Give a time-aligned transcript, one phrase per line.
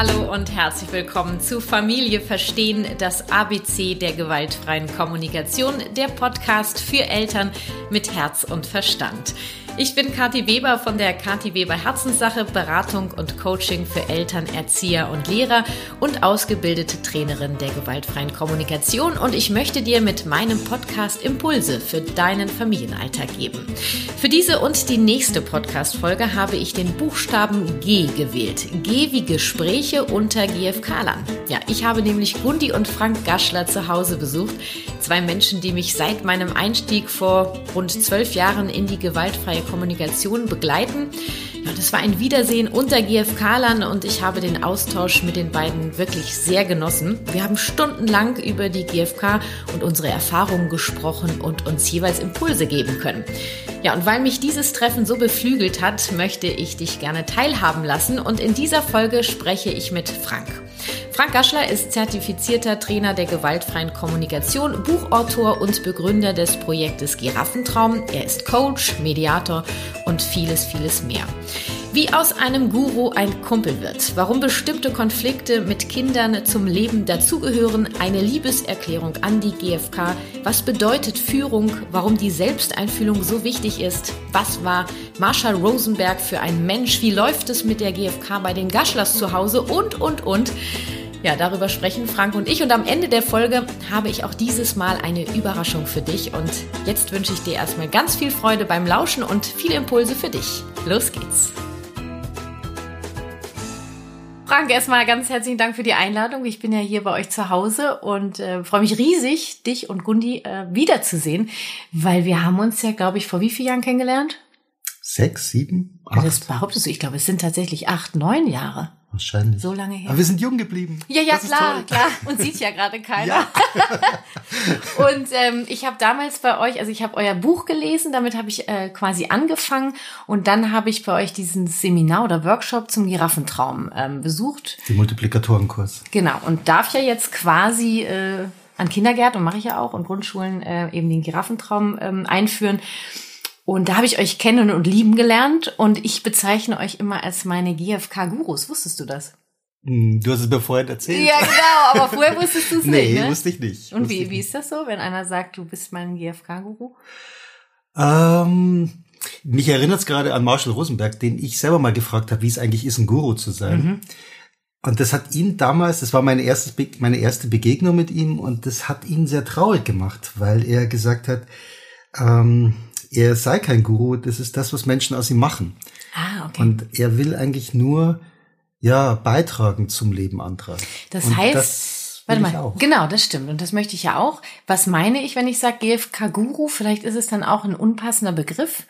[0.00, 7.04] Hallo und herzlich willkommen zu Familie Verstehen, das ABC der gewaltfreien Kommunikation, der Podcast für
[7.04, 7.50] Eltern
[7.90, 9.34] mit Herz und Verstand.
[9.76, 15.08] Ich bin Kathi Weber von der Kathi Weber Herzenssache, Beratung und Coaching für Eltern, Erzieher
[15.10, 15.64] und Lehrer
[16.00, 22.00] und ausgebildete Trainerin der gewaltfreien Kommunikation und ich möchte dir mit meinem Podcast Impulse für
[22.00, 23.64] deinen Familienalltag geben.
[24.18, 28.66] Für diese und die nächste Podcast-Folge habe ich den Buchstaben G gewählt.
[28.82, 29.22] G wie
[29.90, 31.24] Gespräche unter GFK-Lern.
[31.48, 34.54] Ja, ich habe nämlich Gundi und Frank Gaschler zu Hause besucht.
[35.00, 40.46] Zwei Menschen, die mich seit meinem Einstieg vor rund zwölf Jahren in die gewaltfreie Kommunikation
[40.46, 41.08] begleiten.
[41.64, 45.98] Ja, das war ein Wiedersehen unter GFK-Lern und ich habe den Austausch mit den beiden
[45.98, 47.18] wirklich sehr genossen.
[47.32, 49.40] Wir haben stundenlang über die GFK
[49.74, 53.24] und unsere Erfahrungen gesprochen und uns jeweils Impulse geben können.
[53.82, 58.18] Ja, und weil mich dieses Treffen so beflügelt hat, möchte ich dich gerne teilhaben lassen
[58.18, 60.48] und in dieser Folge spreche ich mit Frank.
[61.12, 68.04] Frank Gaschler ist zertifizierter Trainer der gewaltfreien Kommunikation, Buchautor und Begründer des Projektes Giraffentraum.
[68.12, 69.64] Er ist Coach, Mediator
[70.06, 71.26] und vieles, vieles mehr.
[71.92, 77.88] Wie aus einem Guru ein Kumpel wird, warum bestimmte Konflikte mit Kindern zum Leben dazugehören,
[77.98, 84.62] eine Liebeserklärung an die GfK, was bedeutet Führung, warum die Selbsteinfühlung so wichtig ist, was
[84.62, 84.86] war
[85.18, 89.32] Marshall Rosenberg für ein Mensch, wie läuft es mit der GfK bei den Gaschlers zu
[89.32, 89.62] Hause?
[89.62, 90.52] Und, und, und.
[91.22, 92.62] Ja, darüber sprechen Frank und ich.
[92.62, 96.32] Und am Ende der Folge habe ich auch dieses Mal eine Überraschung für dich.
[96.32, 96.50] Und
[96.86, 100.62] jetzt wünsche ich dir erstmal ganz viel Freude beim Lauschen und viele Impulse für dich.
[100.86, 101.52] Los geht's!
[104.46, 106.44] Frank, erstmal ganz herzlichen Dank für die Einladung.
[106.46, 110.02] Ich bin ja hier bei euch zu Hause und äh, freue mich riesig, dich und
[110.02, 111.50] Gundi äh, wiederzusehen,
[111.92, 114.38] weil wir haben uns ja, glaube ich, vor wie vielen Jahren kennengelernt?
[115.12, 116.24] Sechs, sieben, acht?
[116.24, 116.90] Das behauptest du.
[116.90, 118.92] Ich glaube, es sind tatsächlich acht, neun Jahre.
[119.10, 119.60] Wahrscheinlich.
[119.60, 120.10] So lange her.
[120.10, 121.00] Aber wir sind jung geblieben.
[121.08, 122.06] Ja, ja, klar, klar.
[122.26, 123.26] Und sieht ja gerade keiner.
[123.26, 123.48] Ja.
[125.08, 128.50] und ähm, ich habe damals bei euch, also ich habe euer Buch gelesen, damit habe
[128.50, 129.94] ich äh, quasi angefangen
[130.28, 134.78] und dann habe ich bei euch diesen Seminar oder Workshop zum Giraffentraum ähm, besucht.
[134.88, 136.04] Den Multiplikatorenkurs.
[136.12, 136.38] Genau.
[136.46, 138.44] Und darf ja jetzt quasi äh,
[138.76, 142.78] an Kindergärten, mache ich ja auch, und Grundschulen äh, eben den Giraffentraum ähm, einführen.
[143.70, 147.44] Und da habe ich euch kennen und lieben gelernt und ich bezeichne euch immer als
[147.44, 148.68] meine GFK-Gurus.
[148.68, 149.34] Wusstest du das?
[149.84, 151.24] Hm, du hast es mir vorher erzählt.
[151.24, 153.22] Ja, genau, aber vorher wusstest du es nee, nicht.
[153.22, 153.92] Nee, wusste ich nicht.
[153.92, 156.96] Und wie, wie ist das so, wenn einer sagt, du bist mein GFK-Guru?
[157.96, 159.04] Ähm,
[159.44, 162.58] mich erinnert es gerade an Marshall Rosenberg, den ich selber mal gefragt habe, wie es
[162.58, 163.84] eigentlich ist, ein Guru zu sein.
[163.84, 164.00] Mhm.
[164.82, 168.66] Und das hat ihn damals, das war meine, erstes, meine erste Begegnung mit ihm und
[168.66, 171.42] das hat ihn sehr traurig gemacht, weil er gesagt hat,
[172.18, 172.74] ähm,
[173.10, 175.76] er sei kein Guru, das ist das, was Menschen aus ihm machen.
[176.14, 176.62] Ah, okay.
[176.62, 178.20] Und er will eigentlich nur,
[178.78, 180.76] ja, beitragen zum Leben anderer.
[181.10, 183.50] Das Und heißt, das warte mal, genau, das stimmt.
[183.50, 184.42] Und das möchte ich ja auch.
[184.66, 186.68] Was meine ich, wenn ich sage GFK-Guru?
[186.68, 188.86] Vielleicht ist es dann auch ein unpassender Begriff.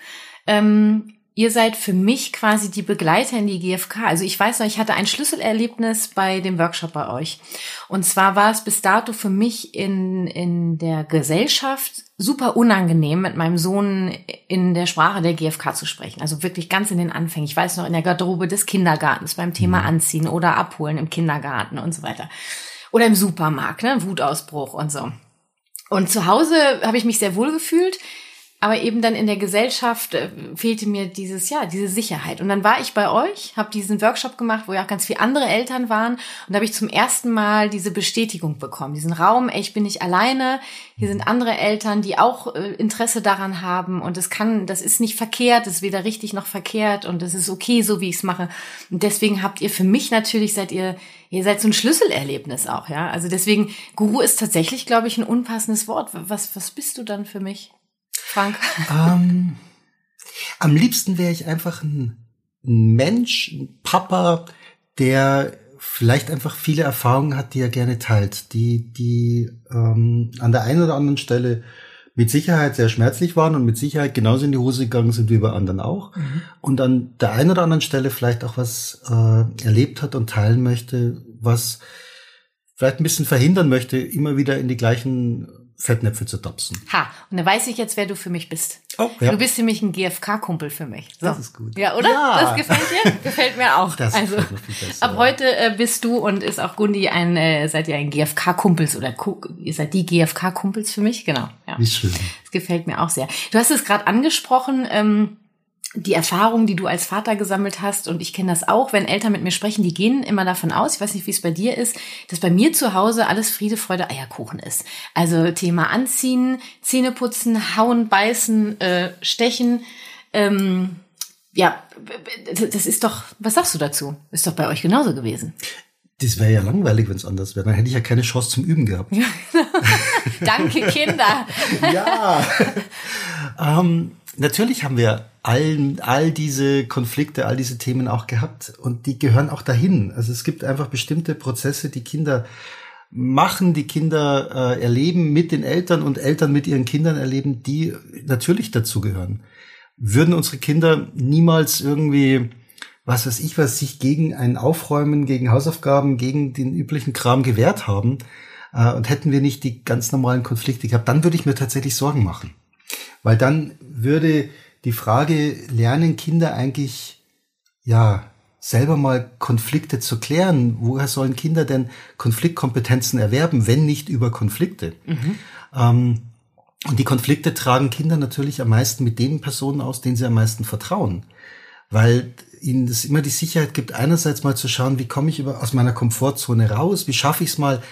[0.47, 4.05] Ähm, Ihr seid für mich quasi die Begleiter in die GfK.
[4.05, 7.41] Also ich weiß noch, ich hatte ein Schlüsselerlebnis bei dem Workshop bei euch.
[7.89, 13.37] Und zwar war es bis dato für mich in, in der Gesellschaft super unangenehm, mit
[13.37, 14.15] meinem Sohn
[14.49, 16.21] in der Sprache der GfK zu sprechen.
[16.21, 17.49] Also wirklich ganz in den Anfängen.
[17.49, 21.79] Ich weiß noch, in der Garderobe des Kindergartens beim Thema Anziehen oder Abholen im Kindergarten
[21.79, 22.29] und so weiter.
[22.91, 23.97] Oder im Supermarkt, ne?
[24.03, 25.11] Wutausbruch und so.
[25.89, 27.99] Und zu Hause habe ich mich sehr wohl gefühlt.
[28.63, 32.43] Aber eben dann in der Gesellschaft äh, fehlte mir dieses, ja, diese Sicherheit.
[32.43, 35.21] Und dann war ich bei euch, habe diesen Workshop gemacht, wo ja auch ganz viele
[35.21, 36.15] andere Eltern waren.
[36.15, 39.85] Und da habe ich zum ersten Mal diese Bestätigung bekommen, diesen Raum, ey, ich bin
[39.85, 40.61] nicht alleine,
[40.99, 44.03] hier sind andere Eltern, die auch äh, Interesse daran haben.
[44.03, 47.33] Und es kann, das ist nicht verkehrt, es ist weder richtig noch verkehrt und es
[47.33, 48.51] ist okay, so wie ich es mache.
[48.91, 50.97] Und deswegen habt ihr für mich natürlich, seid ihr,
[51.31, 53.09] ihr seid so ein Schlüsselerlebnis auch, ja.
[53.09, 56.11] Also deswegen, Guru ist tatsächlich, glaube ich, ein unpassendes Wort.
[56.13, 57.73] Was, was bist du dann für mich?
[58.31, 58.57] Frank?
[58.91, 59.57] Ähm,
[60.61, 62.17] am liebsten wäre ich einfach ein,
[62.63, 64.45] Mensch, ein Papa,
[64.99, 70.63] der vielleicht einfach viele Erfahrungen hat, die er gerne teilt, die, die ähm, an der
[70.63, 71.65] einen oder anderen Stelle
[72.15, 75.39] mit Sicherheit sehr schmerzlich waren und mit Sicherheit genauso in die Hose gegangen sind wie
[75.39, 76.15] bei anderen auch.
[76.15, 76.43] Mhm.
[76.61, 80.63] Und an der einen oder anderen Stelle vielleicht auch was äh, erlebt hat und teilen
[80.63, 81.81] möchte, was
[82.77, 85.49] vielleicht ein bisschen verhindern möchte, immer wieder in die gleichen
[85.81, 86.79] Fettnäpfe zu tapsen.
[86.93, 88.81] Ha, und dann weiß ich jetzt, wer du für mich bist.
[88.99, 89.31] Oh, ja.
[89.31, 91.09] Du bist nämlich ein GFK-Kumpel für mich.
[91.19, 91.27] So.
[91.27, 91.79] Das ist gut.
[91.79, 92.11] Ja, oder?
[92.11, 92.41] Ja.
[92.43, 93.11] Das gefällt dir?
[93.25, 93.97] gefällt mir auch.
[93.97, 94.53] Das also, besser,
[95.01, 98.95] ab heute äh, bist du und ist auch Gundi ein, äh, seid ihr ein GFK-Kumpels
[98.95, 101.25] oder Ku- ihr seid die GFK-Kumpels für mich?
[101.25, 101.49] Genau.
[101.67, 101.79] Ja.
[101.79, 102.13] Wie schön.
[102.43, 103.27] Das gefällt mir auch sehr.
[103.51, 105.39] Du hast es gerade angesprochen, ähm,
[105.95, 109.33] die Erfahrung, die du als Vater gesammelt hast, und ich kenne das auch, wenn Eltern
[109.33, 111.77] mit mir sprechen, die gehen immer davon aus, ich weiß nicht, wie es bei dir
[111.77, 111.97] ist,
[112.29, 114.85] dass bei mir zu Hause alles Friede, Freude, Eierkuchen ist.
[115.15, 119.83] Also Thema Anziehen, Zähne putzen, hauen, beißen, äh, stechen.
[120.33, 120.97] Ähm,
[121.53, 121.83] ja,
[122.55, 124.15] das ist doch, was sagst du dazu?
[124.31, 125.55] Ist doch bei euch genauso gewesen.
[126.21, 127.67] Das wäre ja langweilig, wenn es anders wäre.
[127.67, 129.13] Dann hätte ich ja keine Chance zum Üben gehabt.
[130.41, 131.47] Danke, Kinder.
[131.93, 132.47] ja.
[133.59, 139.19] ähm, natürlich haben wir all, all diese Konflikte, all diese Themen auch gehabt und die
[139.19, 140.13] gehören auch dahin.
[140.13, 142.47] Also es gibt einfach bestimmte Prozesse, die Kinder
[143.11, 147.95] machen, die Kinder äh, erleben mit den Eltern und Eltern mit ihren Kindern erleben, die
[148.25, 149.41] natürlich dazugehören.
[149.97, 152.51] Würden unsere Kinder niemals irgendwie
[153.11, 157.87] was weiß ich was, sich gegen ein Aufräumen, gegen Hausaufgaben, gegen den üblichen Kram gewehrt
[157.87, 158.19] haben
[158.73, 161.97] äh, und hätten wir nicht die ganz normalen Konflikte gehabt, dann würde ich mir tatsächlich
[161.97, 162.55] Sorgen machen.
[163.23, 164.49] Weil dann würde
[164.85, 167.23] die Frage, lernen Kinder eigentlich,
[167.85, 168.25] ja,
[168.61, 170.77] selber mal Konflikte zu klären.
[170.81, 171.89] Woher sollen Kinder denn
[172.19, 174.93] Konfliktkompetenzen erwerben, wenn nicht über Konflikte?
[175.07, 175.39] Mhm.
[175.75, 176.23] Ähm,
[176.87, 180.35] und die Konflikte tragen Kinder natürlich am meisten mit den Personen aus, denen sie am
[180.35, 181.25] meisten vertrauen.
[181.91, 185.63] Weil ihnen das immer die Sicherheit gibt, einerseits mal zu schauen, wie komme ich über,
[185.63, 187.83] aus meiner Komfortzone raus, wie schaffe ich es mal,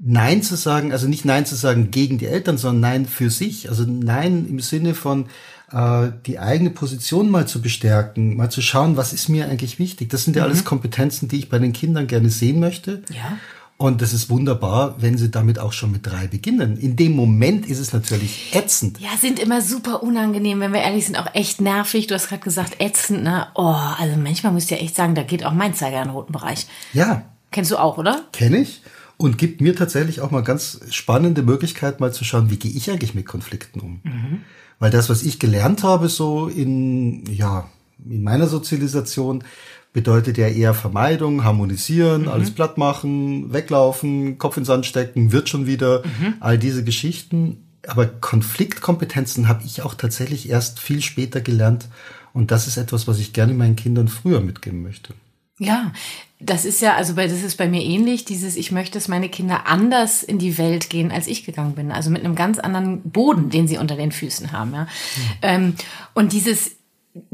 [0.00, 3.68] Nein zu sagen, also nicht Nein zu sagen gegen die Eltern, sondern Nein für sich.
[3.68, 5.26] Also Nein im Sinne von
[5.72, 10.10] äh, die eigene Position mal zu bestärken, mal zu schauen, was ist mir eigentlich wichtig.
[10.10, 10.50] Das sind ja mhm.
[10.50, 13.02] alles Kompetenzen, die ich bei den Kindern gerne sehen möchte.
[13.12, 13.38] Ja.
[13.80, 16.76] Und das ist wunderbar, wenn sie damit auch schon mit drei beginnen.
[16.76, 18.98] In dem Moment ist es natürlich ätzend.
[18.98, 22.08] Ja, sind immer super unangenehm, wenn wir ehrlich sind, auch echt nervig.
[22.08, 23.46] Du hast gerade gesagt, ätzend, ne?
[23.54, 26.32] Oh, also manchmal ich ja echt sagen, da geht auch mein Zeiger in den roten
[26.32, 26.66] Bereich.
[26.92, 27.22] Ja.
[27.52, 28.24] Kennst du auch, oder?
[28.32, 28.82] Kenn ich.
[29.16, 32.90] Und gibt mir tatsächlich auch mal ganz spannende Möglichkeit, mal zu schauen, wie gehe ich
[32.90, 34.00] eigentlich mit Konflikten um.
[34.02, 34.42] Mhm.
[34.78, 37.68] Weil das, was ich gelernt habe, so in, ja,
[38.08, 39.42] in meiner Sozialisation,
[39.92, 42.28] bedeutet ja eher Vermeidung, harmonisieren, mhm.
[42.28, 46.34] alles platt machen, weglaufen, Kopf in Sand stecken, wird schon wieder, mhm.
[46.40, 47.64] all diese Geschichten.
[47.86, 51.88] Aber Konfliktkompetenzen habe ich auch tatsächlich erst viel später gelernt.
[52.32, 55.14] Und das ist etwas, was ich gerne meinen Kindern früher mitgeben möchte.
[55.58, 55.92] Ja,
[56.40, 59.28] das ist ja, also bei, das ist bei mir ähnlich, dieses, ich möchte, dass meine
[59.28, 61.90] Kinder anders in die Welt gehen, als ich gegangen bin.
[61.90, 64.84] Also mit einem ganz anderen Boden, den sie unter den Füßen haben, ja.
[64.84, 64.88] Mhm.
[65.42, 65.74] Ähm,
[66.14, 66.78] und dieses,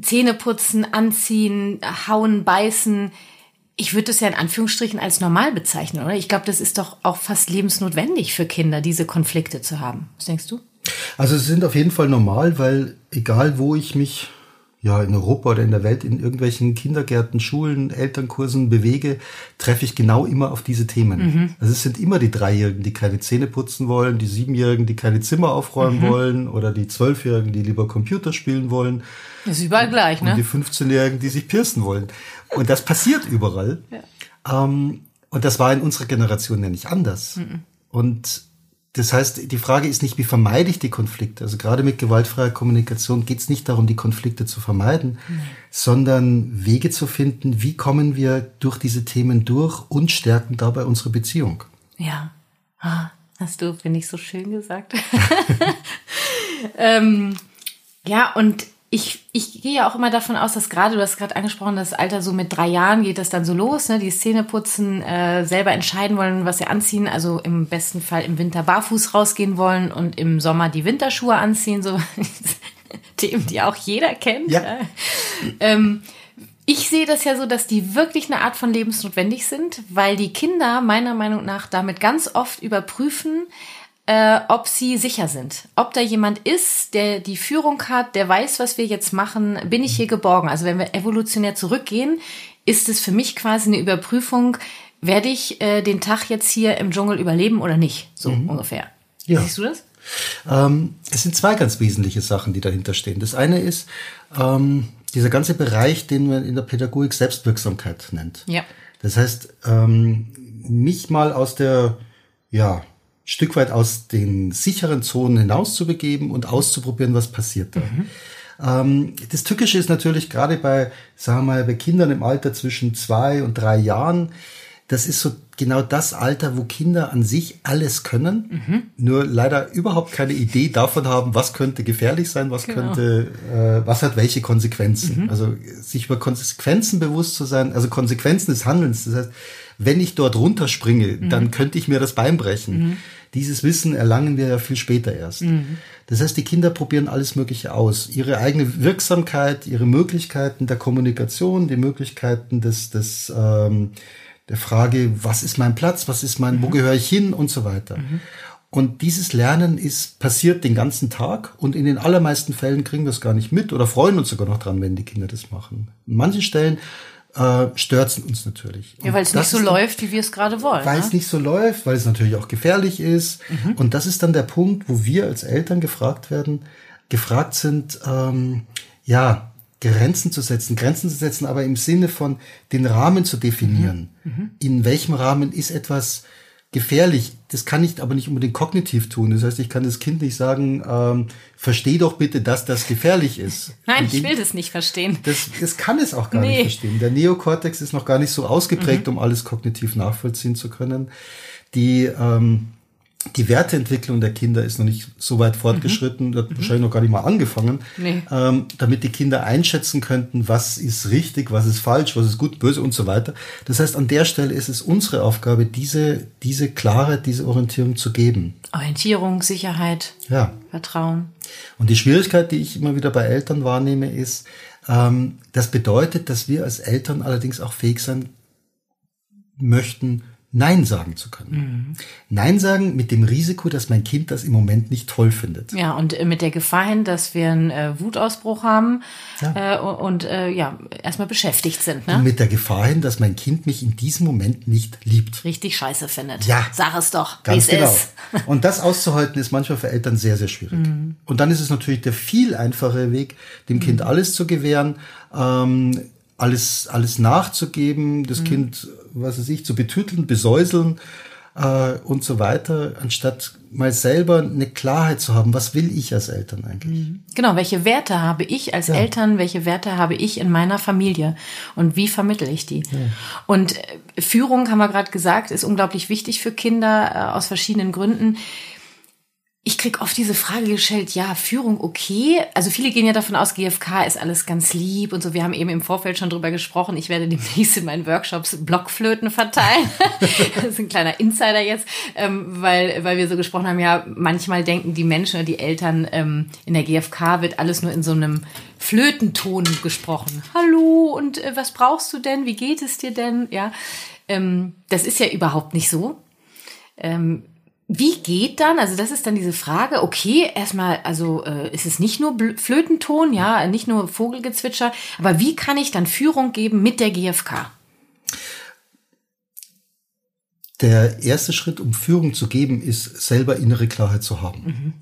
[0.01, 3.11] Zähne putzen, anziehen, hauen, beißen.
[3.77, 6.15] Ich würde das ja in Anführungsstrichen als normal bezeichnen, oder?
[6.15, 10.09] Ich glaube, das ist doch auch fast lebensnotwendig für Kinder, diese Konflikte zu haben.
[10.17, 10.61] Was denkst du?
[11.17, 14.29] Also sie sind auf jeden Fall normal, weil egal wo ich mich
[14.85, 19.19] ja, in Europa oder in der Welt in irgendwelchen Kindergärten, Schulen, Elternkursen bewege,
[19.57, 21.21] treffe ich genau immer auf diese Themen.
[21.21, 21.55] Mhm.
[21.59, 25.21] Also es sind immer die Dreijährigen, die keine Zähne putzen wollen, die Siebenjährigen, die keine
[25.21, 26.09] Zimmer aufräumen mhm.
[26.09, 29.03] wollen oder die Zwölfjährigen, die lieber Computer spielen wollen.
[29.47, 30.33] Das ist überall gleich, ne?
[30.33, 32.09] Und die 15-Jährigen, die sich piercen wollen.
[32.51, 33.79] Und das passiert überall.
[33.91, 34.65] Ja.
[34.65, 35.01] Ähm,
[35.31, 37.37] und das war in unserer Generation ja nicht anders.
[37.37, 37.61] Mhm.
[37.91, 38.43] Und
[38.95, 41.43] das heißt, die Frage ist nicht, wie vermeide ich die Konflikte?
[41.43, 45.37] Also gerade mit gewaltfreier Kommunikation geht es nicht darum, die Konflikte zu vermeiden, nee.
[45.69, 51.11] sondern Wege zu finden, wie kommen wir durch diese Themen durch und stärken dabei unsere
[51.11, 51.65] Beziehung.
[51.99, 52.31] Ja,
[52.79, 53.11] ah,
[53.41, 54.95] hast du, finde ich, so schön gesagt.
[56.79, 57.35] ähm,
[58.07, 58.65] ja, und
[58.95, 61.93] ich, ich gehe ja auch immer davon aus, dass gerade, du hast gerade angesprochen, das
[61.93, 63.99] Alter so mit drei Jahren geht das dann so los, ne?
[63.99, 68.39] die Szene putzen, äh, selber entscheiden wollen, was sie anziehen, also im besten Fall im
[68.39, 72.01] Winter barfuß rausgehen wollen und im Sommer die Winterschuhe anziehen, so
[73.17, 74.53] Themen, die auch jeder kennt.
[74.53, 74.79] Ja.
[75.59, 76.05] Ähm,
[76.65, 80.33] ich sehe das ja so, dass die wirklich eine Art von lebensnotwendig sind, weil die
[80.33, 83.49] Kinder meiner Meinung nach damit ganz oft überprüfen,
[84.07, 85.69] äh, ob sie sicher sind.
[85.77, 89.83] Ob da jemand ist, der die Führung hat, der weiß, was wir jetzt machen, bin
[89.83, 90.49] ich hier geborgen.
[90.49, 92.21] Also wenn wir evolutionär zurückgehen,
[92.67, 94.59] ist es für mich quasi eine Überprüfung,
[95.01, 98.11] werde ich äh, den Tag jetzt hier im Dschungel überleben oder nicht?
[98.15, 98.51] So mhm.
[98.51, 98.89] ungefähr.
[99.27, 99.41] Ja.
[99.41, 99.85] Siehst du das?
[100.51, 103.21] Ähm, es sind zwei ganz wesentliche Sachen, die dahinter stehen.
[103.21, 103.89] Das eine ist
[104.39, 108.45] ähm, dieser ganze Bereich, den man in der Pädagogik Selbstwirksamkeit nennt.
[108.47, 108.65] Ja.
[109.01, 110.33] Das heißt, ähm,
[110.69, 111.97] mich mal aus der
[112.51, 112.83] ja,
[113.25, 117.81] Stück weit aus den sicheren Zonen hinaus zu begeben und auszuprobieren, was passiert da.
[117.81, 118.07] Mhm.
[118.63, 122.95] Ähm, das Tückische ist natürlich gerade bei, sagen wir mal, bei Kindern im Alter zwischen
[122.95, 124.31] zwei und drei Jahren,
[124.89, 128.83] das ist so genau das Alter, wo Kinder an sich alles können, mhm.
[128.97, 132.93] nur leider überhaupt keine Idee davon haben, was könnte gefährlich sein, was genau.
[132.93, 135.25] könnte, äh, was hat welche Konsequenzen.
[135.25, 135.31] Mhm.
[135.31, 139.05] Also sich über Konsequenzen bewusst zu sein, also Konsequenzen des Handelns.
[139.05, 139.31] Das heißt,
[139.79, 141.31] wenn ich dort runterspringe, mhm.
[141.31, 142.79] dann könnte ich mir das Bein brechen.
[142.79, 142.97] Mhm.
[143.35, 145.43] Dieses Wissen erlangen wir ja viel später erst.
[145.43, 145.79] Mhm.
[146.07, 148.09] Das heißt, die Kinder probieren alles Mögliche aus.
[148.09, 153.91] Ihre eigene Wirksamkeit, ihre Möglichkeiten der Kommunikation, die Möglichkeiten des, des ähm,
[154.49, 156.63] der Frage, was ist mein Platz, was ist mein, mhm.
[156.63, 157.97] wo gehöre ich hin und so weiter.
[157.99, 158.21] Mhm.
[158.71, 163.11] Und dieses Lernen ist passiert den ganzen Tag und in den allermeisten Fällen kriegen wir
[163.11, 165.89] es gar nicht mit oder freuen uns sogar noch dran, wenn die Kinder das machen.
[166.09, 166.79] In manchen Stellen
[167.35, 168.97] äh, stört es uns natürlich.
[169.03, 170.85] Ja, weil es nicht so läuft, wie wir es gerade wollen.
[170.85, 171.05] Weil ne?
[171.05, 173.41] es nicht so läuft, weil es natürlich auch gefährlich ist.
[173.49, 173.73] Mhm.
[173.73, 176.63] Und das ist dann der Punkt, wo wir als Eltern gefragt werden,
[177.09, 178.63] gefragt sind, ähm,
[179.05, 179.51] ja,
[179.81, 182.39] Grenzen zu setzen, Grenzen zu setzen, aber im Sinne von
[182.73, 184.11] den Rahmen zu definieren.
[184.25, 184.33] Mhm.
[184.33, 184.51] mhm.
[184.61, 186.25] In welchem Rahmen ist etwas
[186.75, 187.33] gefährlich.
[187.49, 189.31] Das kann ich aber nicht unbedingt kognitiv tun.
[189.31, 193.39] Das heißt, ich kann das Kind nicht sagen, ähm, versteh doch bitte, dass das gefährlich
[193.39, 193.75] ist.
[193.87, 195.17] Nein, ich will das nicht verstehen.
[195.23, 196.49] Das, das kann es auch gar nee.
[196.49, 196.99] nicht verstehen.
[196.99, 199.15] Der Neokortex ist noch gar nicht so ausgeprägt, mhm.
[199.15, 201.13] um alles kognitiv nachvollziehen zu können.
[201.75, 202.74] Die ähm,
[203.37, 206.37] die Werteentwicklung der Kinder ist noch nicht so weit fortgeschritten, mhm.
[206.37, 206.57] hat mhm.
[206.57, 208.23] wahrscheinlich noch gar nicht mal angefangen, nee.
[208.31, 212.59] ähm, damit die Kinder einschätzen könnten, was ist richtig, was ist falsch, was ist gut,
[212.59, 213.35] böse und so weiter.
[213.65, 218.13] Das heißt, an der Stelle ist es unsere Aufgabe, diese, diese Klarheit, diese Orientierung zu
[218.13, 218.55] geben.
[218.73, 220.53] Orientierung, Sicherheit, ja.
[220.71, 221.27] Vertrauen.
[221.79, 224.47] Und die Schwierigkeit, die ich immer wieder bei Eltern wahrnehme, ist,
[224.89, 228.29] ähm, das bedeutet, dass wir als Eltern allerdings auch fähig sein
[229.59, 230.23] möchten,
[230.57, 231.51] Nein sagen zu können.
[231.51, 231.97] Mhm.
[232.31, 235.73] Nein sagen mit dem Risiko, dass mein Kind das im Moment nicht toll findet.
[235.73, 239.03] Ja, und äh, mit der Gefahr hin, dass wir einen äh, Wutausbruch haben
[239.41, 239.75] ja.
[239.75, 242.07] äh, und äh, ja, erstmal beschäftigt sind.
[242.07, 242.17] Ne?
[242.17, 245.45] Und mit der Gefahr hin, dass mein Kind mich in diesem Moment nicht liebt.
[245.45, 246.45] Richtig scheiße findet.
[246.45, 246.65] Ja.
[246.73, 247.93] Sag es doch, wie es genau.
[247.93, 248.13] ist.
[248.47, 250.79] und das auszuhalten ist manchmal für Eltern sehr, sehr schwierig.
[250.79, 251.17] Mhm.
[251.25, 253.35] Und dann ist es natürlich der viel einfachere Weg,
[253.69, 254.07] dem Kind mhm.
[254.07, 255.01] alles zu gewähren,
[255.35, 256.01] ähm,
[256.37, 258.45] alles, alles nachzugeben, das mhm.
[258.45, 261.01] Kind, was weiß ich, zu betüteln, besäuseln
[261.55, 266.29] äh, und so weiter, anstatt mal selber eine Klarheit zu haben, was will ich als
[266.29, 267.09] Eltern eigentlich?
[267.09, 267.23] Mhm.
[267.35, 268.95] Genau, welche Werte habe ich als ja.
[268.95, 271.37] Eltern, welche Werte habe ich in meiner Familie
[271.75, 272.83] und wie vermittle ich die?
[272.91, 272.99] Ja.
[273.47, 273.77] Und
[274.17, 278.37] äh, Führung, haben wir gerade gesagt, ist unglaublich wichtig für Kinder äh, aus verschiedenen Gründen
[279.67, 282.43] ich krieg oft diese Frage gestellt, ja, Führung okay.
[282.53, 285.33] Also viele gehen ja davon aus, GFK ist alles ganz lieb und so.
[285.33, 286.99] Wir haben eben im Vorfeld schon drüber gesprochen.
[286.99, 289.91] Ich werde demnächst in meinen Workshops Blockflöten verteilen.
[290.21, 294.65] das ist ein kleiner Insider jetzt, ähm, weil, weil wir so gesprochen haben, ja, manchmal
[294.65, 298.13] denken die Menschen oder die Eltern, ähm, in der GFK wird alles nur in so
[298.13, 298.45] einem
[298.79, 300.43] Flötenton gesprochen.
[300.53, 302.45] Hallo und äh, was brauchst du denn?
[302.45, 303.49] Wie geht es dir denn?
[303.51, 303.73] Ja,
[304.29, 306.19] ähm, das ist ja überhaupt nicht so.
[306.99, 307.45] Ähm,
[307.87, 311.99] wie geht dann, also das ist dann diese Frage, okay, erstmal, also äh, ist es
[311.99, 316.99] nicht nur Flötenton, ja, nicht nur Vogelgezwitscher, aber wie kann ich dann Führung geben mit
[316.99, 317.71] der GfK?
[320.81, 324.65] Der erste Schritt, um Führung zu geben, ist selber innere Klarheit zu haben.
[324.65, 324.93] Mhm.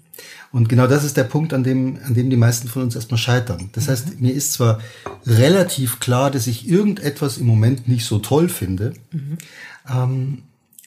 [0.51, 3.19] Und genau das ist der Punkt, an dem, an dem die meisten von uns erstmal
[3.19, 3.71] scheitern.
[3.73, 3.91] Das mhm.
[3.91, 4.81] heißt, mir ist zwar
[5.25, 9.39] relativ klar, dass ich irgendetwas im Moment nicht so toll finde, mhm.
[9.89, 10.43] ähm,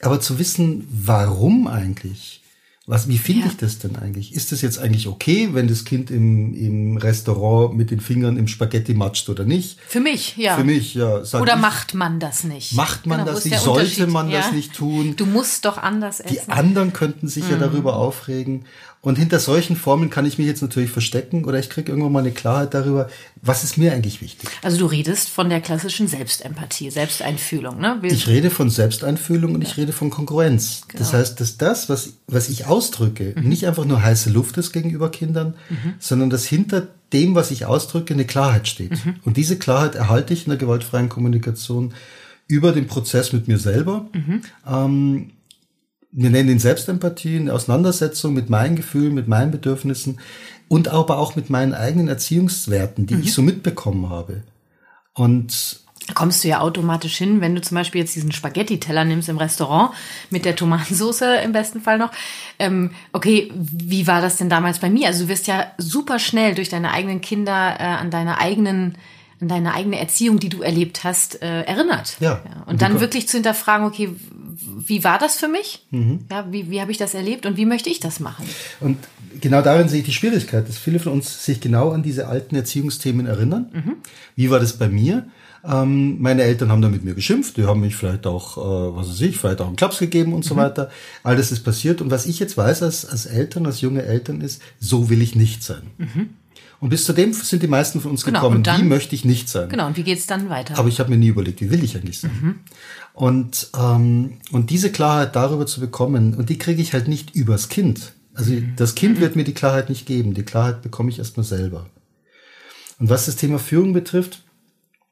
[0.06, 2.42] aber zu wissen, warum eigentlich?
[2.88, 3.48] Was, wie finde ja.
[3.48, 4.36] ich das denn eigentlich?
[4.36, 8.48] Ist das jetzt eigentlich okay, wenn das Kind im, im Restaurant mit den Fingern im
[8.48, 9.80] Spaghetti matscht oder nicht?
[9.88, 10.56] Für mich, ja.
[10.56, 11.18] Für mich, ja.
[11.18, 12.74] Oder ich, macht man das nicht?
[12.74, 13.58] Macht man genau, das nicht?
[13.58, 14.42] Sollte man ja.
[14.42, 15.16] das nicht tun?
[15.16, 16.36] Du musst doch anders essen.
[16.46, 17.52] Die anderen könnten sich mhm.
[17.52, 18.66] ja darüber aufregen.
[19.06, 22.20] Und hinter solchen Formeln kann ich mich jetzt natürlich verstecken oder ich kriege irgendwann mal
[22.22, 23.08] eine Klarheit darüber,
[23.40, 24.50] was ist mir eigentlich wichtig.
[24.64, 28.00] Also du redest von der klassischen Selbstempathie, Selbsteinfühlung, ne?
[28.02, 29.70] Wir ich rede von Selbsteinfühlung und ja.
[29.70, 30.86] ich rede von Konkurrenz.
[30.88, 30.98] Genau.
[30.98, 33.48] Das heißt, dass das, was, was ich ausdrücke, mhm.
[33.48, 35.94] nicht einfach nur heiße Luft ist gegenüber Kindern, mhm.
[36.00, 39.06] sondern dass hinter dem, was ich ausdrücke, eine Klarheit steht.
[39.06, 39.18] Mhm.
[39.24, 41.94] Und diese Klarheit erhalte ich in der gewaltfreien Kommunikation
[42.48, 44.08] über den Prozess mit mir selber.
[44.14, 44.42] Mhm.
[44.68, 45.32] Ähm,
[46.18, 50.20] wir nennen ihn Selbstempathie, eine Auseinandersetzung mit meinen Gefühlen, mit meinen Bedürfnissen
[50.70, 53.22] und aber auch mit meinen eigenen Erziehungswerten, die mhm.
[53.22, 54.44] ich so mitbekommen habe.
[55.14, 55.82] Und
[56.14, 59.92] kommst du ja automatisch hin, wenn du zum Beispiel jetzt diesen Spaghetti-Teller nimmst im Restaurant
[60.30, 62.12] mit der Tomatensauce im besten Fall noch.
[62.60, 65.08] Ähm, okay, wie war das denn damals bei mir?
[65.08, 68.98] Also du wirst ja super schnell durch deine eigenen Kinder äh, an deine eigenen
[69.42, 72.18] an deine eigene Erziehung, die du erlebt hast, äh, erinnert.
[72.20, 72.42] Ja.
[72.46, 72.64] ja.
[72.66, 74.10] Und dann wirklich zu hinterfragen, okay,
[74.88, 75.86] wie war das für mich?
[75.92, 76.22] Mhm.
[76.32, 78.46] Ja, wie, wie habe ich das erlebt und wie möchte ich das machen?
[78.80, 78.98] Und
[79.42, 82.56] genau darin sehe ich die Schwierigkeit, dass viele von uns sich genau an diese alten
[82.56, 83.70] Erziehungsthemen erinnern.
[83.74, 83.96] Mhm.
[84.36, 85.28] Wie war das bei mir?
[85.68, 89.10] Ähm, meine Eltern haben da mit mir geschimpft, die haben mich vielleicht auch, äh, was
[89.10, 90.50] weiß ich, vielleicht auch einen Klaps gegeben und mhm.
[90.50, 90.90] so weiter.
[91.24, 92.02] All das ist passiert.
[92.02, 95.36] Und was ich jetzt weiß als, als Eltern, als junge Eltern ist, so will ich
[95.36, 95.84] nicht sein.
[96.86, 96.88] Mhm.
[96.88, 98.64] Und bis zu dem sind die meisten von uns Genau, gekommen.
[98.64, 99.70] dann- wie möchte ich nicht sein?
[99.70, 100.78] Genau, und wie geht's dann weiter?
[100.78, 102.32] Aber ich habe mir nie überlegt, wie will ich eigentlich sein?
[102.42, 102.56] Mhm.
[103.14, 107.70] Und, ähm, und diese Klarheit darüber zu bekommen, und die kriege ich halt nicht übers
[107.70, 108.14] Kind.
[108.34, 108.74] Also Mhm.
[108.76, 110.34] das Kind wird mir die Klarheit nicht geben.
[110.34, 111.90] Die Klarheit bekomme ich erstmal selber.
[113.00, 114.44] Und was das Thema Führung betrifft,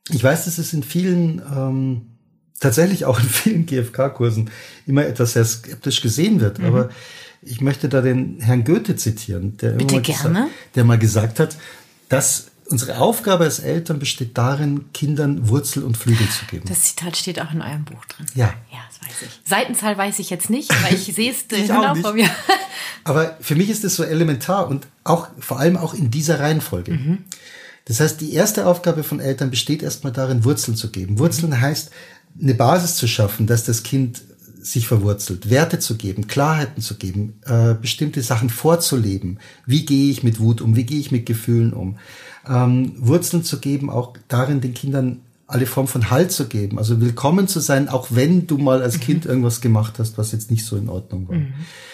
[0.10, 2.02] ich weiß, dass es in vielen, ähm,
[2.60, 4.50] tatsächlich auch in vielen GFK-Kursen
[4.86, 6.60] immer etwas sehr skeptisch gesehen wird.
[6.60, 6.66] Mhm.
[6.66, 6.90] Aber
[7.46, 10.04] ich möchte da den Herrn Goethe zitieren, der, Bitte gerne.
[10.04, 11.58] Gesagt, der mal gesagt hat,
[12.10, 16.66] dass unsere Aufgabe als Eltern besteht darin, Kindern Wurzel und Flügel zu geben.
[16.68, 18.26] Das Zitat steht auch in eurem Buch drin.
[18.36, 18.54] Ja.
[18.72, 19.42] Ja, das weiß ich.
[19.44, 22.30] Seitenzahl weiß ich jetzt nicht, aber ich sehe es genau vor mir.
[23.06, 27.20] Aber für mich ist es so elementar und auch vor allem auch in dieser Reihenfolge.
[27.84, 31.20] Das heißt, die erste Aufgabe von Eltern besteht erstmal darin, Wurzeln zu geben.
[31.20, 31.92] Wurzeln heißt,
[32.42, 34.22] eine Basis zu schaffen, dass das Kind
[34.64, 39.40] sich verwurzelt, Werte zu geben, Klarheiten zu geben, äh, bestimmte Sachen vorzuleben.
[39.66, 40.76] Wie gehe ich mit Wut um?
[40.76, 41.98] Wie gehe ich mit Gefühlen um?
[42.48, 47.00] Ähm, Wurzeln zu geben, auch darin den Kindern alle Form von Halt zu geben, also
[47.02, 50.66] willkommen zu sein, auch wenn du mal als Kind irgendwas gemacht hast, was jetzt nicht
[50.66, 51.36] so in Ordnung war.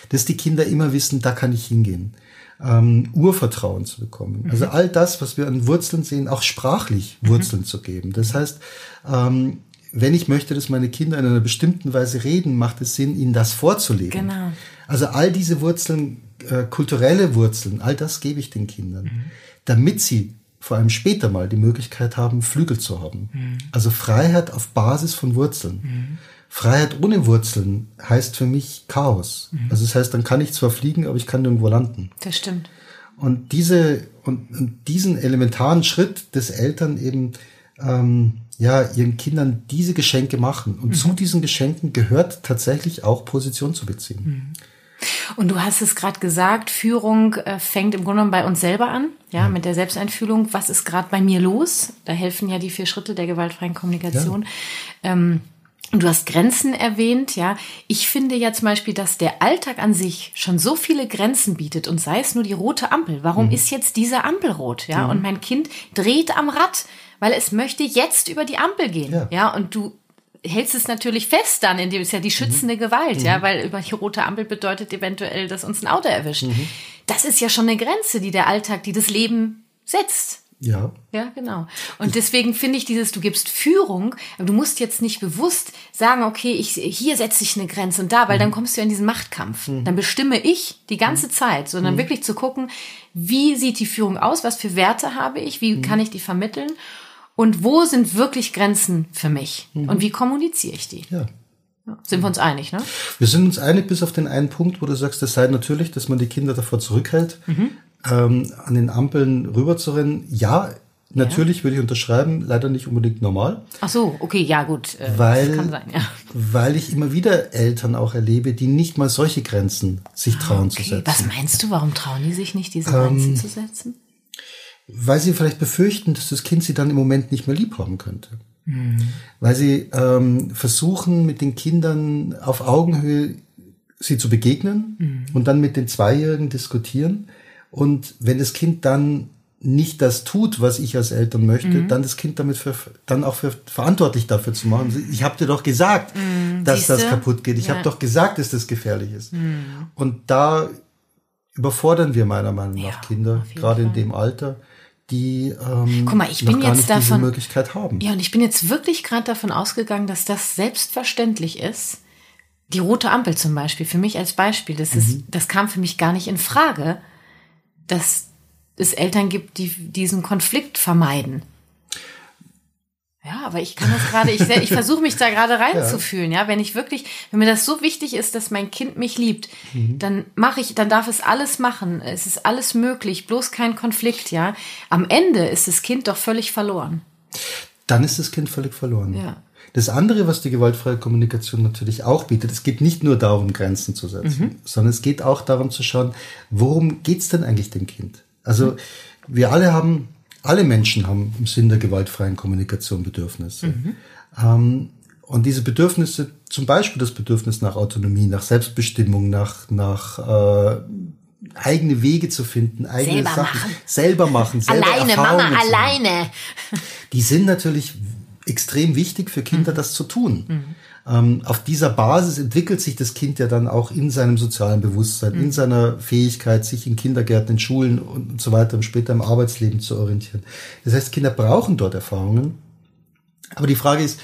[0.09, 2.13] Dass die Kinder immer wissen, da kann ich hingehen.
[2.61, 4.47] Ähm, Urvertrauen zu bekommen.
[4.49, 8.13] Also all das, was wir an Wurzeln sehen, auch sprachlich Wurzeln zu geben.
[8.13, 8.59] Das heißt,
[9.09, 9.59] ähm,
[9.91, 13.33] wenn ich möchte, dass meine Kinder in einer bestimmten Weise reden, macht es Sinn, ihnen
[13.33, 14.11] das vorzuleben.
[14.27, 14.51] Genau.
[14.87, 19.09] Also all diese Wurzeln, äh, kulturelle Wurzeln, all das gebe ich den Kindern,
[19.65, 23.29] damit sie vor allem später mal die Möglichkeit haben, Flügel zu haben.
[23.71, 26.17] Also Freiheit auf Basis von Wurzeln.
[26.49, 29.51] Freiheit ohne Wurzeln heißt für mich Chaos.
[29.69, 32.09] Also das heißt, dann kann ich zwar fliegen, aber ich kann nirgendwo landen.
[32.21, 32.69] Das stimmt.
[33.15, 37.33] Und diese und, und diesen elementaren Schritt des Eltern eben
[37.81, 43.73] ähm, ja ihren Kindern diese Geschenke machen und zu diesen Geschenken gehört tatsächlich auch Position
[43.73, 44.53] zu beziehen.
[45.37, 48.89] Und du hast es gerade gesagt, Führung äh, fängt im Grunde genommen bei uns selber
[48.89, 50.51] an, ja, mit der Selbsteinfühlung.
[50.51, 51.93] Was ist gerade bei mir los?
[52.03, 54.45] Da helfen ja die vier Schritte der gewaltfreien Kommunikation.
[55.03, 55.39] Ähm,
[55.93, 57.55] und du hast Grenzen erwähnt, ja.
[57.87, 61.87] Ich finde ja zum Beispiel, dass der Alltag an sich schon so viele Grenzen bietet
[61.87, 63.19] und sei es nur die rote Ampel.
[63.23, 63.51] Warum Mhm.
[63.53, 65.05] ist jetzt diese Ampel rot, ja?
[65.07, 66.85] Und mein Kind dreht am Rad,
[67.19, 69.27] weil es möchte jetzt über die Ampel gehen, Ja.
[69.31, 69.53] ja.
[69.53, 69.93] Und du
[70.45, 73.93] hältst es natürlich fest dann, indem es ja die schützende Gewalt, ja, weil über die
[73.93, 76.45] rote Ampel bedeutet eventuell, dass uns ein Auto erwischt.
[77.07, 80.43] Das ist ja schon eine Grenze, die der Alltag, die das Leben setzt.
[80.61, 80.91] Ja.
[81.13, 81.67] Ja, genau.
[81.99, 86.23] Und deswegen finde ich dieses, du gibst Führung, aber du musst jetzt nicht bewusst sagen,
[86.23, 88.89] okay, ich, hier setze ich eine Grenze und da, weil dann kommst du ja in
[88.89, 89.67] diesen Machtkampf.
[89.67, 92.69] Dann bestimme ich die ganze Zeit, sondern wirklich zu gucken,
[93.13, 96.71] wie sieht die Führung aus, was für Werte habe ich, wie kann ich die vermitteln
[97.39, 101.03] und wo sind wirklich Grenzen für mich und wie kommuniziere ich die.
[101.09, 101.25] Ja.
[102.03, 102.79] Sind wir uns einig, ne?
[103.17, 105.89] Wir sind uns einig bis auf den einen Punkt, wo du sagst, es sei natürlich,
[105.91, 110.25] dass man die Kinder davor zurückhält, ähm, an den Ampeln rüberzurennen.
[110.29, 110.71] Ja,
[111.13, 115.55] natürlich würde ich unterschreiben, leider nicht unbedingt normal, Ach so, okay, ja gut, äh, weil,
[115.55, 116.01] kann sein, ja.
[116.33, 120.81] weil ich immer wieder Eltern auch erlebe, die nicht mal solche Grenzen sich trauen zu
[120.81, 121.07] Okay, setzen.
[121.07, 123.95] was meinst du, warum trauen die sich nicht, diese Grenzen zu setzen?
[124.91, 127.97] Weil sie vielleicht befürchten, dass das Kind sie dann im Moment nicht mehr lieb haben
[127.97, 128.29] könnte.
[129.39, 133.35] Weil sie ähm, versuchen, mit den Kindern auf Augenhöhe
[133.99, 137.29] sie zu begegnen und dann mit den Zweijährigen diskutieren.
[137.71, 139.29] Und wenn das Kind dann
[139.61, 142.73] nicht das tut, was ich als Eltern möchte, dann das Kind damit für,
[143.05, 145.07] dann auch für verantwortlich dafür zu machen.
[145.11, 146.15] Ich habe dir doch gesagt,
[146.63, 147.57] dass das kaputt geht.
[147.57, 147.73] Ich Ja.
[147.75, 149.33] habe doch gesagt, dass das gefährlich ist.
[149.95, 150.69] Und da
[151.55, 153.95] überfordern wir meiner Meinung nach Ja, Kinder, gerade in Fall.
[153.95, 154.55] dem Alter,
[155.11, 157.99] die ähm, Guck mal, ich bin jetzt nicht diese davon- Möglichkeit haben.
[158.01, 161.99] Ja, und ich bin jetzt wirklich gerade davon ausgegangen, dass das selbstverständlich ist.
[162.67, 165.97] Die rote Ampel zum Beispiel, für mich als Beispiel, das ist, das kam für mich
[165.97, 166.99] gar nicht in Frage,
[167.87, 168.27] dass
[168.75, 171.41] es Eltern gibt, die diesen Konflikt vermeiden.
[173.25, 176.47] Ja, aber ich kann das gerade, ich, ich versuche mich da gerade reinzufühlen, ja.
[176.47, 180.25] Wenn ich wirklich, wenn mir das so wichtig ist, dass mein Kind mich liebt, dann
[180.35, 182.01] mache ich, dann darf es alles machen.
[182.01, 184.55] Es ist alles möglich, bloß kein Konflikt, ja.
[184.89, 187.01] Am Ende ist das Kind doch völlig verloren.
[187.87, 189.13] Dann ist das Kind völlig verloren.
[189.13, 189.43] Ja.
[189.73, 193.95] Das andere, was die gewaltfreie Kommunikation natürlich auch bietet, es geht nicht nur darum, Grenzen
[193.95, 194.55] zu setzen, Mhm.
[194.63, 196.13] sondern es geht auch darum zu schauen,
[196.49, 198.23] worum geht's denn eigentlich dem Kind?
[198.43, 198.77] Also
[199.27, 200.07] wir alle haben,
[200.43, 203.67] alle Menschen haben im Sinn der gewaltfreien Kommunikation Bedürfnisse.
[203.67, 203.95] Mhm.
[204.41, 204.89] Ähm,
[205.21, 210.81] und diese Bedürfnisse, zum Beispiel das Bedürfnis nach Autonomie, nach Selbstbestimmung, nach, nach äh,
[211.53, 213.75] eigene Wege zu finden, eigene Selber Sachen machen.
[213.85, 216.29] selber machen, selber Alleine, Erfahrungen Mama, alleine.
[217.13, 217.93] die sind natürlich
[218.45, 220.75] extrem wichtig für Kinder, das zu tun.
[221.09, 225.33] Ähm, auf dieser Basis entwickelt sich das Kind ja dann auch in seinem sozialen Bewusstsein,
[225.33, 225.45] mhm.
[225.45, 229.79] in seiner Fähigkeit, sich in Kindergärten, in Schulen und so weiter und später im Arbeitsleben
[229.79, 230.43] zu orientieren.
[230.85, 232.59] Das heißt, Kinder brauchen dort Erfahrungen.
[233.55, 234.19] Aber die Frage ist,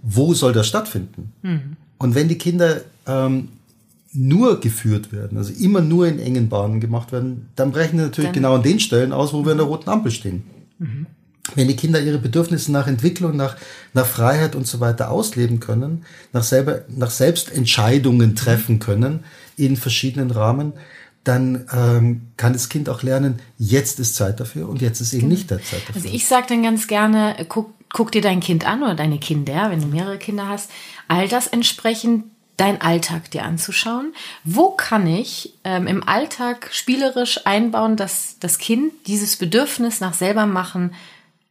[0.00, 1.32] wo soll das stattfinden?
[1.42, 1.76] Mhm.
[1.98, 3.48] Und wenn die Kinder ähm,
[4.12, 8.28] nur geführt werden, also immer nur in engen Bahnen gemacht werden, dann brechen sie natürlich
[8.28, 10.44] dann genau an den Stellen aus, wo wir an der roten Ampel stehen.
[10.78, 11.06] Mhm.
[11.54, 13.56] Wenn die Kinder ihre Bedürfnisse nach Entwicklung, nach,
[13.94, 19.24] nach Freiheit und so weiter ausleben können, nach, selber, nach Selbstentscheidungen treffen können
[19.56, 20.72] in verschiedenen Rahmen,
[21.24, 25.22] dann ähm, kann das Kind auch lernen, jetzt ist Zeit dafür und jetzt ist eben
[25.22, 25.34] genau.
[25.34, 25.96] nicht der Zeit dafür.
[25.96, 29.70] Also ich sage dann ganz gerne, guck, guck dir dein Kind an oder deine Kinder,
[29.70, 30.70] wenn du mehrere Kinder hast,
[31.06, 32.24] all das entsprechend
[32.56, 34.12] dein Alltag dir anzuschauen.
[34.44, 40.46] Wo kann ich ähm, im Alltag spielerisch einbauen, dass das Kind dieses Bedürfnis nach selber
[40.46, 40.92] machen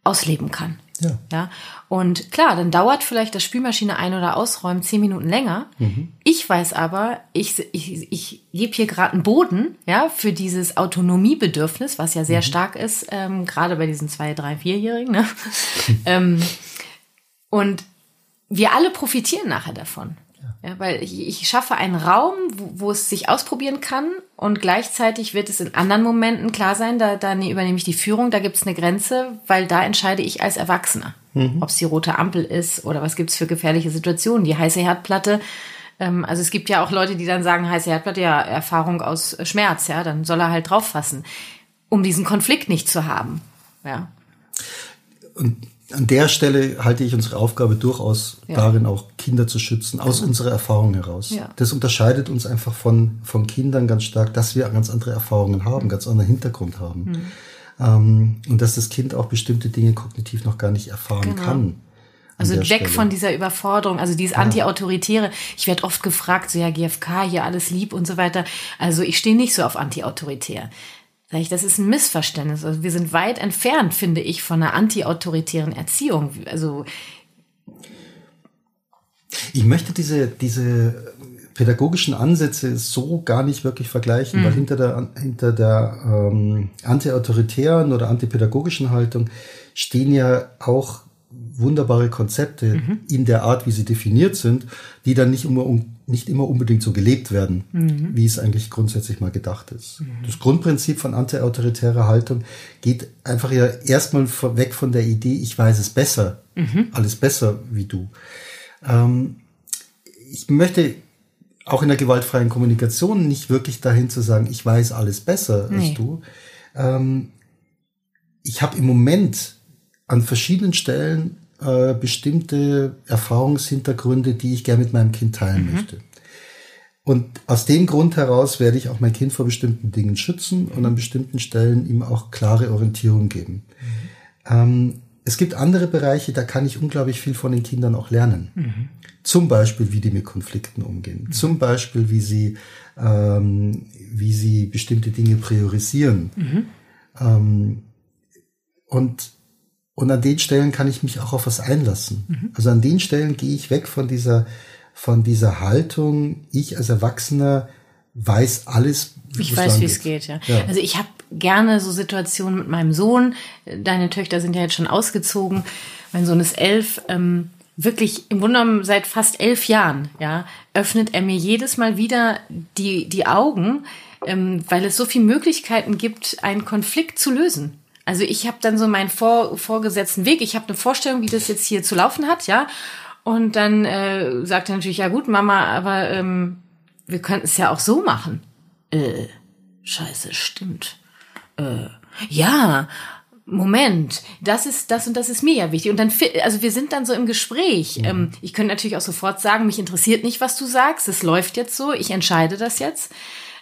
[0.07, 0.79] ausleben kann?
[0.99, 1.19] Ja.
[1.31, 1.49] ja.
[1.89, 5.67] Und klar, dann dauert vielleicht das Spülmaschine ein- oder ausräumen zehn Minuten länger.
[5.77, 6.13] Mhm.
[6.23, 11.99] Ich weiß aber, ich, ich, ich gebe hier gerade einen Boden, ja, für dieses Autonomiebedürfnis,
[11.99, 12.43] was ja sehr mhm.
[12.43, 15.13] stark ist, ähm, gerade bei diesen zwei, drei, vierjährigen.
[15.13, 15.25] Ne?
[16.05, 16.41] ähm,
[17.49, 17.83] und
[18.49, 20.17] wir alle profitieren nachher davon.
[20.63, 25.33] Ja, weil ich, ich schaffe einen Raum, wo, wo, es sich ausprobieren kann und gleichzeitig
[25.33, 28.39] wird es in anderen Momenten klar sein, da, da ne, übernehme ich die Führung, da
[28.39, 31.61] gibt es eine Grenze, weil da entscheide ich als Erwachsener, mhm.
[31.61, 34.79] ob es die rote Ampel ist oder was gibt es für gefährliche Situationen, die heiße
[34.79, 35.39] Herdplatte.
[35.99, 39.37] Ähm, also es gibt ja auch Leute, die dann sagen, heiße Herdplatte, ja, Erfahrung aus
[39.43, 41.23] Schmerz, ja, dann soll er halt drauf fassen,
[41.89, 43.41] um diesen Konflikt nicht zu haben.
[43.83, 44.07] Ja.
[45.37, 48.55] Und an der Stelle halte ich unsere Aufgabe durchaus ja.
[48.55, 50.29] darin, auch Kinder zu schützen, aus genau.
[50.29, 51.29] unserer Erfahrung heraus.
[51.29, 51.49] Ja.
[51.55, 55.85] Das unterscheidet uns einfach von, von Kindern ganz stark, dass wir ganz andere Erfahrungen haben,
[55.85, 55.89] mhm.
[55.89, 57.03] ganz anderen Hintergrund haben.
[57.03, 57.21] Mhm.
[57.79, 61.43] Ähm, und dass das Kind auch bestimmte Dinge kognitiv noch gar nicht erfahren genau.
[61.43, 61.75] kann.
[62.39, 62.89] Also weg Stelle.
[62.89, 64.43] von dieser Überforderung, also dieses ja.
[64.43, 65.31] Anti-Autoritäre.
[65.57, 68.45] Ich werde oft gefragt, so ja, GFK, hier alles lieb und so weiter.
[68.77, 70.69] Also ich stehe nicht so auf Anti-Autoritär.
[71.29, 72.63] Sag ich, das ist ein Missverständnis.
[72.63, 76.31] Also wir sind weit entfernt, finde ich, von einer antiautoritären Erziehung.
[76.45, 76.85] Also
[79.53, 81.13] ich möchte diese, diese
[81.53, 84.45] pädagogischen Ansätze so gar nicht wirklich vergleichen, mhm.
[84.45, 89.29] weil hinter der, hinter der ähm, antiautoritären oder antipädagogischen Haltung
[89.73, 92.99] stehen ja auch wunderbare Konzepte mhm.
[93.09, 94.65] in der Art, wie sie definiert sind,
[95.05, 95.65] die dann nicht immer,
[96.05, 98.15] nicht immer unbedingt so gelebt werden, mhm.
[98.15, 100.01] wie es eigentlich grundsätzlich mal gedacht ist.
[100.01, 100.25] Mhm.
[100.25, 102.43] Das Grundprinzip von antiautoritärer Haltung
[102.81, 106.87] geht einfach ja erstmal weg von der Idee, ich weiß es besser, mhm.
[106.93, 108.07] alles besser wie du.
[108.87, 109.37] Ähm,
[110.31, 110.95] ich möchte
[111.65, 115.89] auch in der gewaltfreien Kommunikation nicht wirklich dahin zu sagen, ich weiß alles besser nee.
[115.89, 116.21] als du.
[116.73, 117.31] Ähm,
[118.43, 119.56] ich habe im Moment
[120.07, 125.73] an verschiedenen Stellen äh, bestimmte Erfahrungshintergründe, die ich gerne mit meinem Kind teilen mhm.
[125.73, 125.97] möchte.
[127.03, 130.85] Und aus dem Grund heraus werde ich auch mein Kind vor bestimmten Dingen schützen und
[130.85, 133.63] an bestimmten Stellen ihm auch klare Orientierung geben.
[133.63, 134.49] Mhm.
[134.49, 134.93] Ähm,
[135.23, 138.51] es gibt andere Bereiche, da kann ich unglaublich viel von den Kindern auch lernen.
[138.55, 138.89] Mhm.
[139.23, 141.25] Zum Beispiel, wie die mit Konflikten umgehen.
[141.27, 141.31] Mhm.
[141.31, 142.57] Zum Beispiel, wie sie,
[142.97, 146.31] ähm, wie sie bestimmte Dinge priorisieren.
[146.35, 146.65] Mhm.
[147.19, 147.83] Ähm,
[148.85, 149.31] und
[149.97, 152.23] und an den Stellen kann ich mich auch auf was einlassen.
[152.27, 152.51] Mhm.
[152.53, 154.45] Also an den Stellen gehe ich weg von dieser,
[154.93, 157.67] von dieser Haltung, ich als Erwachsener
[158.13, 159.15] weiß alles.
[159.39, 160.39] Ich weiß, wie es geht, ja.
[160.45, 160.65] ja.
[160.67, 163.33] Also ich habe gerne so Situationen mit meinem Sohn.
[163.65, 165.63] Deine Töchter sind ja jetzt schon ausgezogen.
[166.13, 167.01] Mein Sohn ist elf.
[167.07, 171.97] Ähm, wirklich im Grunde genommen seit fast elf Jahren, ja, öffnet er mir jedes Mal
[171.97, 172.39] wieder
[172.77, 173.85] die, die Augen,
[174.27, 177.79] ähm, weil es so viele Möglichkeiten gibt, einen Konflikt zu lösen.
[178.07, 180.41] Also ich habe dann so meinen vor, vorgesetzten Weg.
[180.41, 182.67] Ich habe eine Vorstellung, wie das jetzt hier zu laufen hat, ja.
[183.25, 186.59] Und dann äh, sagt er natürlich, ja gut, Mama, aber ähm,
[187.05, 188.41] wir könnten es ja auch so machen.
[188.91, 189.27] Äh,
[189.83, 190.99] scheiße, stimmt.
[191.57, 191.87] Äh,
[192.29, 192.87] ja,
[193.45, 195.91] Moment, das ist das und das ist mir ja wichtig.
[195.91, 196.13] Und dann,
[196.45, 197.97] also wir sind dann so im Gespräch.
[197.97, 198.05] Mhm.
[198.05, 201.09] Ähm, ich könnte natürlich auch sofort sagen, mich interessiert nicht, was du sagst.
[201.09, 201.91] Es läuft jetzt so.
[201.91, 203.11] Ich entscheide das jetzt.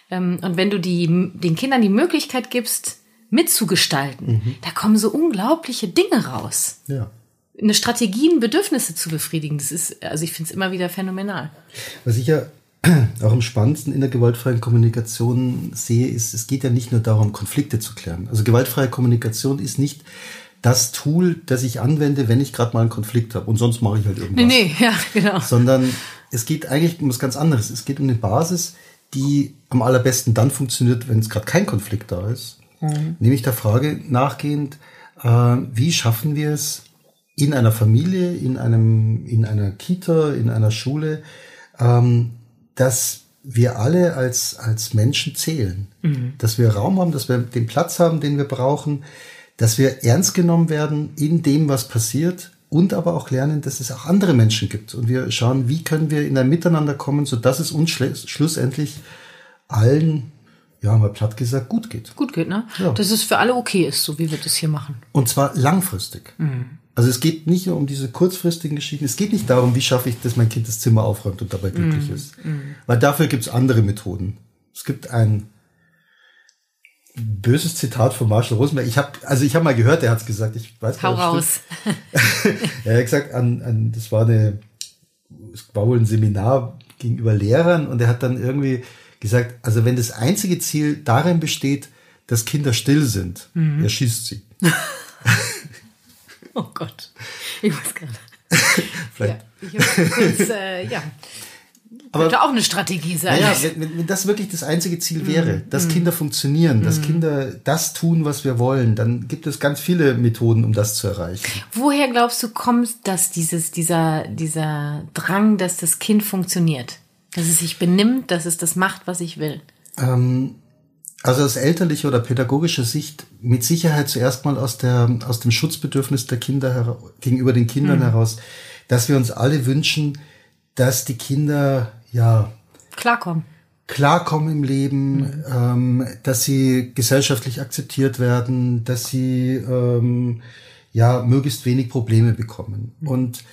[0.08, 4.26] Ähm, und wenn du die, den Kindern die Möglichkeit gibst, mitzugestalten.
[4.26, 4.54] Mhm.
[4.62, 6.78] Da kommen so unglaubliche Dinge raus.
[6.86, 7.10] Ja.
[7.60, 9.58] Eine Strategien, Bedürfnisse zu befriedigen.
[9.58, 11.50] Das ist, also ich finde es immer wieder phänomenal.
[12.04, 12.46] Was ich ja
[13.22, 17.32] auch am spannendsten in der gewaltfreien Kommunikation sehe, ist, es geht ja nicht nur darum,
[17.32, 18.28] Konflikte zu klären.
[18.30, 20.02] Also gewaltfreie Kommunikation ist nicht
[20.62, 24.00] das Tool, das ich anwende, wenn ich gerade mal einen Konflikt habe und sonst mache
[24.00, 24.46] ich halt irgendwas.
[24.46, 25.40] Nee, nee, ja, genau.
[25.40, 25.90] Sondern
[26.30, 27.70] es geht eigentlich um was ganz anderes.
[27.70, 28.74] Es geht um eine Basis,
[29.14, 32.55] die am allerbesten dann funktioniert, wenn es gerade kein Konflikt da ist.
[32.80, 33.16] Mhm.
[33.18, 34.78] Nämlich der Frage nachgehend,
[35.22, 36.82] äh, wie schaffen wir es,
[37.36, 41.22] in einer Familie, in einem, in einer Kita, in einer Schule,
[41.78, 42.30] ähm,
[42.74, 45.86] dass wir alle als, als Menschen zählen.
[46.02, 46.32] Mhm.
[46.38, 49.04] Dass wir Raum haben, dass wir den Platz haben, den wir brauchen,
[49.58, 53.92] dass wir ernst genommen werden in dem, was passiert und aber auch lernen, dass es
[53.92, 54.94] auch andere Menschen gibt.
[54.94, 58.96] Und wir schauen, wie können wir in ein Miteinander kommen, so dass es uns schlussendlich
[59.68, 60.32] allen,
[60.82, 62.14] ja, mal platt gesagt, gut geht.
[62.16, 62.66] Gut geht, ne?
[62.78, 62.92] Ja.
[62.92, 64.96] Dass es für alle okay ist, so wie wir das hier machen.
[65.12, 66.34] Und zwar langfristig.
[66.38, 66.78] Mhm.
[66.94, 69.04] Also es geht nicht nur um diese kurzfristigen Geschichten.
[69.04, 71.68] Es geht nicht darum, wie schaffe ich, dass mein Kind das Zimmer aufräumt und dabei
[71.68, 72.42] glücklich mm, ist.
[72.42, 72.74] Mm.
[72.86, 74.38] Weil dafür gibt es andere Methoden.
[74.74, 75.50] Es gibt ein
[77.14, 78.86] böses Zitat von Marshall Rosenberg.
[78.86, 80.56] Ich habe, also ich habe mal gehört, er hat es gesagt.
[80.56, 81.60] Ich weiß Hau raus.
[82.84, 84.60] er hat gesagt, an, an, das war eine,
[85.52, 88.84] es war wohl ein Seminar gegenüber Lehrern und er hat dann irgendwie
[89.20, 91.88] gesagt, also wenn das einzige Ziel darin besteht,
[92.26, 93.82] dass Kinder still sind, mhm.
[93.82, 94.42] er schießt sie.
[96.58, 97.12] Oh Gott,
[97.60, 98.18] ich weiß gar nicht.
[99.14, 99.44] Vielleicht.
[99.72, 101.02] Ja, ich kurz, äh, ja.
[102.12, 103.40] Aber, Könnte auch eine Strategie sein.
[103.40, 105.88] Ja, wenn, wenn das wirklich das einzige Ziel mm, wäre, dass mm.
[105.88, 107.02] Kinder funktionieren, dass mm.
[107.02, 111.08] Kinder das tun, was wir wollen, dann gibt es ganz viele Methoden, um das zu
[111.08, 111.44] erreichen.
[111.72, 117.00] Woher glaubst du, kommt dass dieses, dieser, dieser Drang, dass das Kind funktioniert?
[117.36, 119.60] Dass es sich benimmt, dass es das macht, was ich will?
[119.98, 120.56] Ähm,
[121.22, 126.26] also aus elterlicher oder pädagogischer Sicht mit Sicherheit zuerst mal aus, der, aus dem Schutzbedürfnis
[126.26, 128.04] der Kinder gegenüber den Kindern mhm.
[128.04, 128.38] heraus,
[128.88, 130.18] dass wir uns alle wünschen,
[130.76, 132.52] dass die Kinder ja
[132.96, 133.44] klarkommen.
[133.86, 135.44] Klarkommen im Leben, mhm.
[135.52, 140.42] ähm, dass sie gesellschaftlich akzeptiert werden, dass sie ähm,
[140.92, 142.94] ja möglichst wenig Probleme bekommen.
[143.00, 143.08] Mhm.
[143.08, 143.44] Und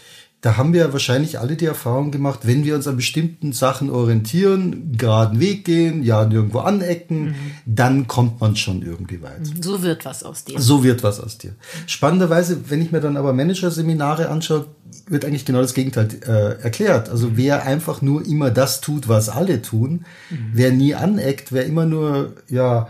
[0.43, 4.91] da haben wir wahrscheinlich alle die Erfahrung gemacht, wenn wir uns an bestimmten Sachen orientieren,
[4.97, 7.35] geraden Weg gehen, ja nirgendwo anecken, mhm.
[7.65, 9.39] dann kommt man schon irgendwie weit.
[9.39, 9.63] Mhm.
[9.63, 10.59] So wird was aus dir.
[10.59, 11.53] So wird was aus dir.
[11.87, 14.65] Spannenderweise, wenn ich mir dann aber Managerseminare anschaue,
[15.07, 17.07] wird eigentlich genau das Gegenteil äh, erklärt.
[17.07, 17.37] Also mhm.
[17.37, 20.51] wer einfach nur immer das tut, was alle tun, mhm.
[20.51, 22.89] wer nie aneckt, wer immer nur ja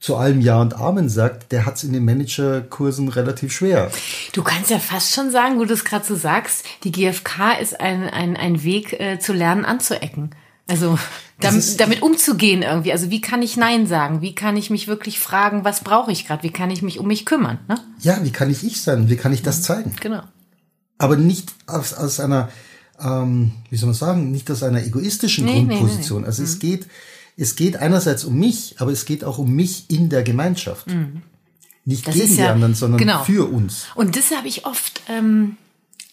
[0.00, 3.90] zu allem Ja und Amen sagt, der hat es in den Managerkursen relativ schwer.
[4.32, 7.78] Du kannst ja fast schon sagen, wo du es gerade so sagst, die GfK ist
[7.78, 10.30] ein, ein, ein Weg äh, zu lernen anzuecken.
[10.66, 10.98] Also
[11.40, 12.92] damit, damit umzugehen irgendwie.
[12.92, 14.22] Also wie kann ich Nein sagen?
[14.22, 16.44] Wie kann ich mich wirklich fragen, was brauche ich gerade?
[16.44, 17.58] Wie kann ich mich um mich kümmern?
[17.68, 17.78] Ne?
[17.98, 19.10] Ja, wie kann ich ich sein?
[19.10, 19.62] Wie kann ich das mhm.
[19.62, 19.96] zeigen?
[20.00, 20.22] Genau.
[20.96, 22.48] Aber nicht aus, aus einer,
[23.02, 26.20] ähm, wie soll man sagen, nicht aus einer egoistischen nee, Grundposition.
[26.20, 26.60] Nee, nee, also es mhm.
[26.60, 26.86] geht
[27.40, 30.88] es geht einerseits um mich, aber es geht auch um mich in der Gemeinschaft.
[30.88, 31.22] Mhm.
[31.86, 33.24] Nicht das gegen ja, die anderen, sondern genau.
[33.24, 33.86] für uns.
[33.94, 35.56] Und das habe ich oft ähm,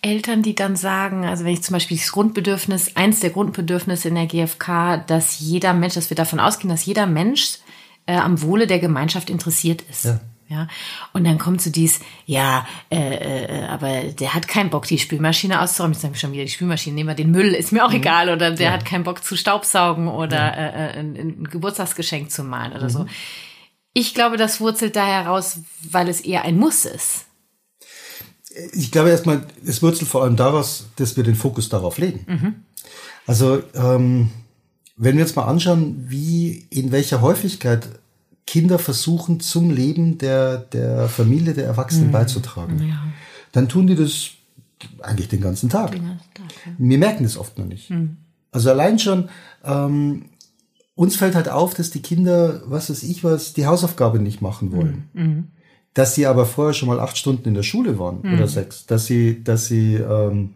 [0.02, 4.16] Eltern, die dann sagen, also wenn ich zum Beispiel das Grundbedürfnis, eins der Grundbedürfnisse in
[4.16, 7.58] der GfK, dass jeder Mensch, dass wir davon ausgehen, dass jeder Mensch
[8.06, 10.06] äh, am Wohle der Gemeinschaft interessiert ist.
[10.06, 10.22] Ja.
[10.50, 10.70] Ja,
[11.12, 15.60] und dann kommt so dies, ja, äh, äh, aber der hat keinen Bock, die Spülmaschine
[15.60, 15.94] auszuräumen.
[15.94, 17.98] Ich sage schon wieder, die Spülmaschine, nehmen wir den Müll, ist mir auch mhm.
[17.98, 18.30] egal.
[18.30, 18.72] Oder der ja.
[18.72, 20.54] hat keinen Bock zu staubsaugen oder ja.
[20.54, 22.90] äh, äh ein, ein, Geburtstagsgeschenk zu malen oder mhm.
[22.90, 23.06] so.
[23.92, 27.26] Ich glaube, das wurzelt da heraus, weil es eher ein Muss ist.
[28.72, 32.26] Ich glaube erstmal, es wurzelt vor allem daraus, dass wir den Fokus darauf legen.
[32.26, 32.56] Mhm.
[33.26, 34.30] Also, ähm,
[34.96, 37.88] wenn wir jetzt mal anschauen, wie, in welcher Häufigkeit
[38.48, 42.14] Kinder versuchen, zum Leben der, der Familie, der Erwachsenen mhm.
[42.14, 42.88] beizutragen.
[42.88, 43.04] Ja.
[43.52, 44.30] Dann tun die das
[45.02, 45.92] eigentlich den ganzen Tag.
[45.92, 46.72] Den ganzen Tag ja.
[46.78, 47.90] Wir merken das oft noch nicht.
[47.90, 48.18] Mhm.
[48.52, 49.30] Also allein schon,
[49.64, 50.26] ähm,
[50.96, 54.72] uns fällt halt auf, dass die Kinder, was weiß ich was, die Hausaufgabe nicht machen
[54.72, 55.10] wollen.
[55.14, 55.24] Mhm.
[55.24, 55.48] mhm.
[55.94, 58.48] Dass sie aber vorher schon mal acht Stunden in der Schule waren oder mhm.
[58.48, 58.86] sechs.
[58.86, 60.54] Dass sie, dass sie, ähm,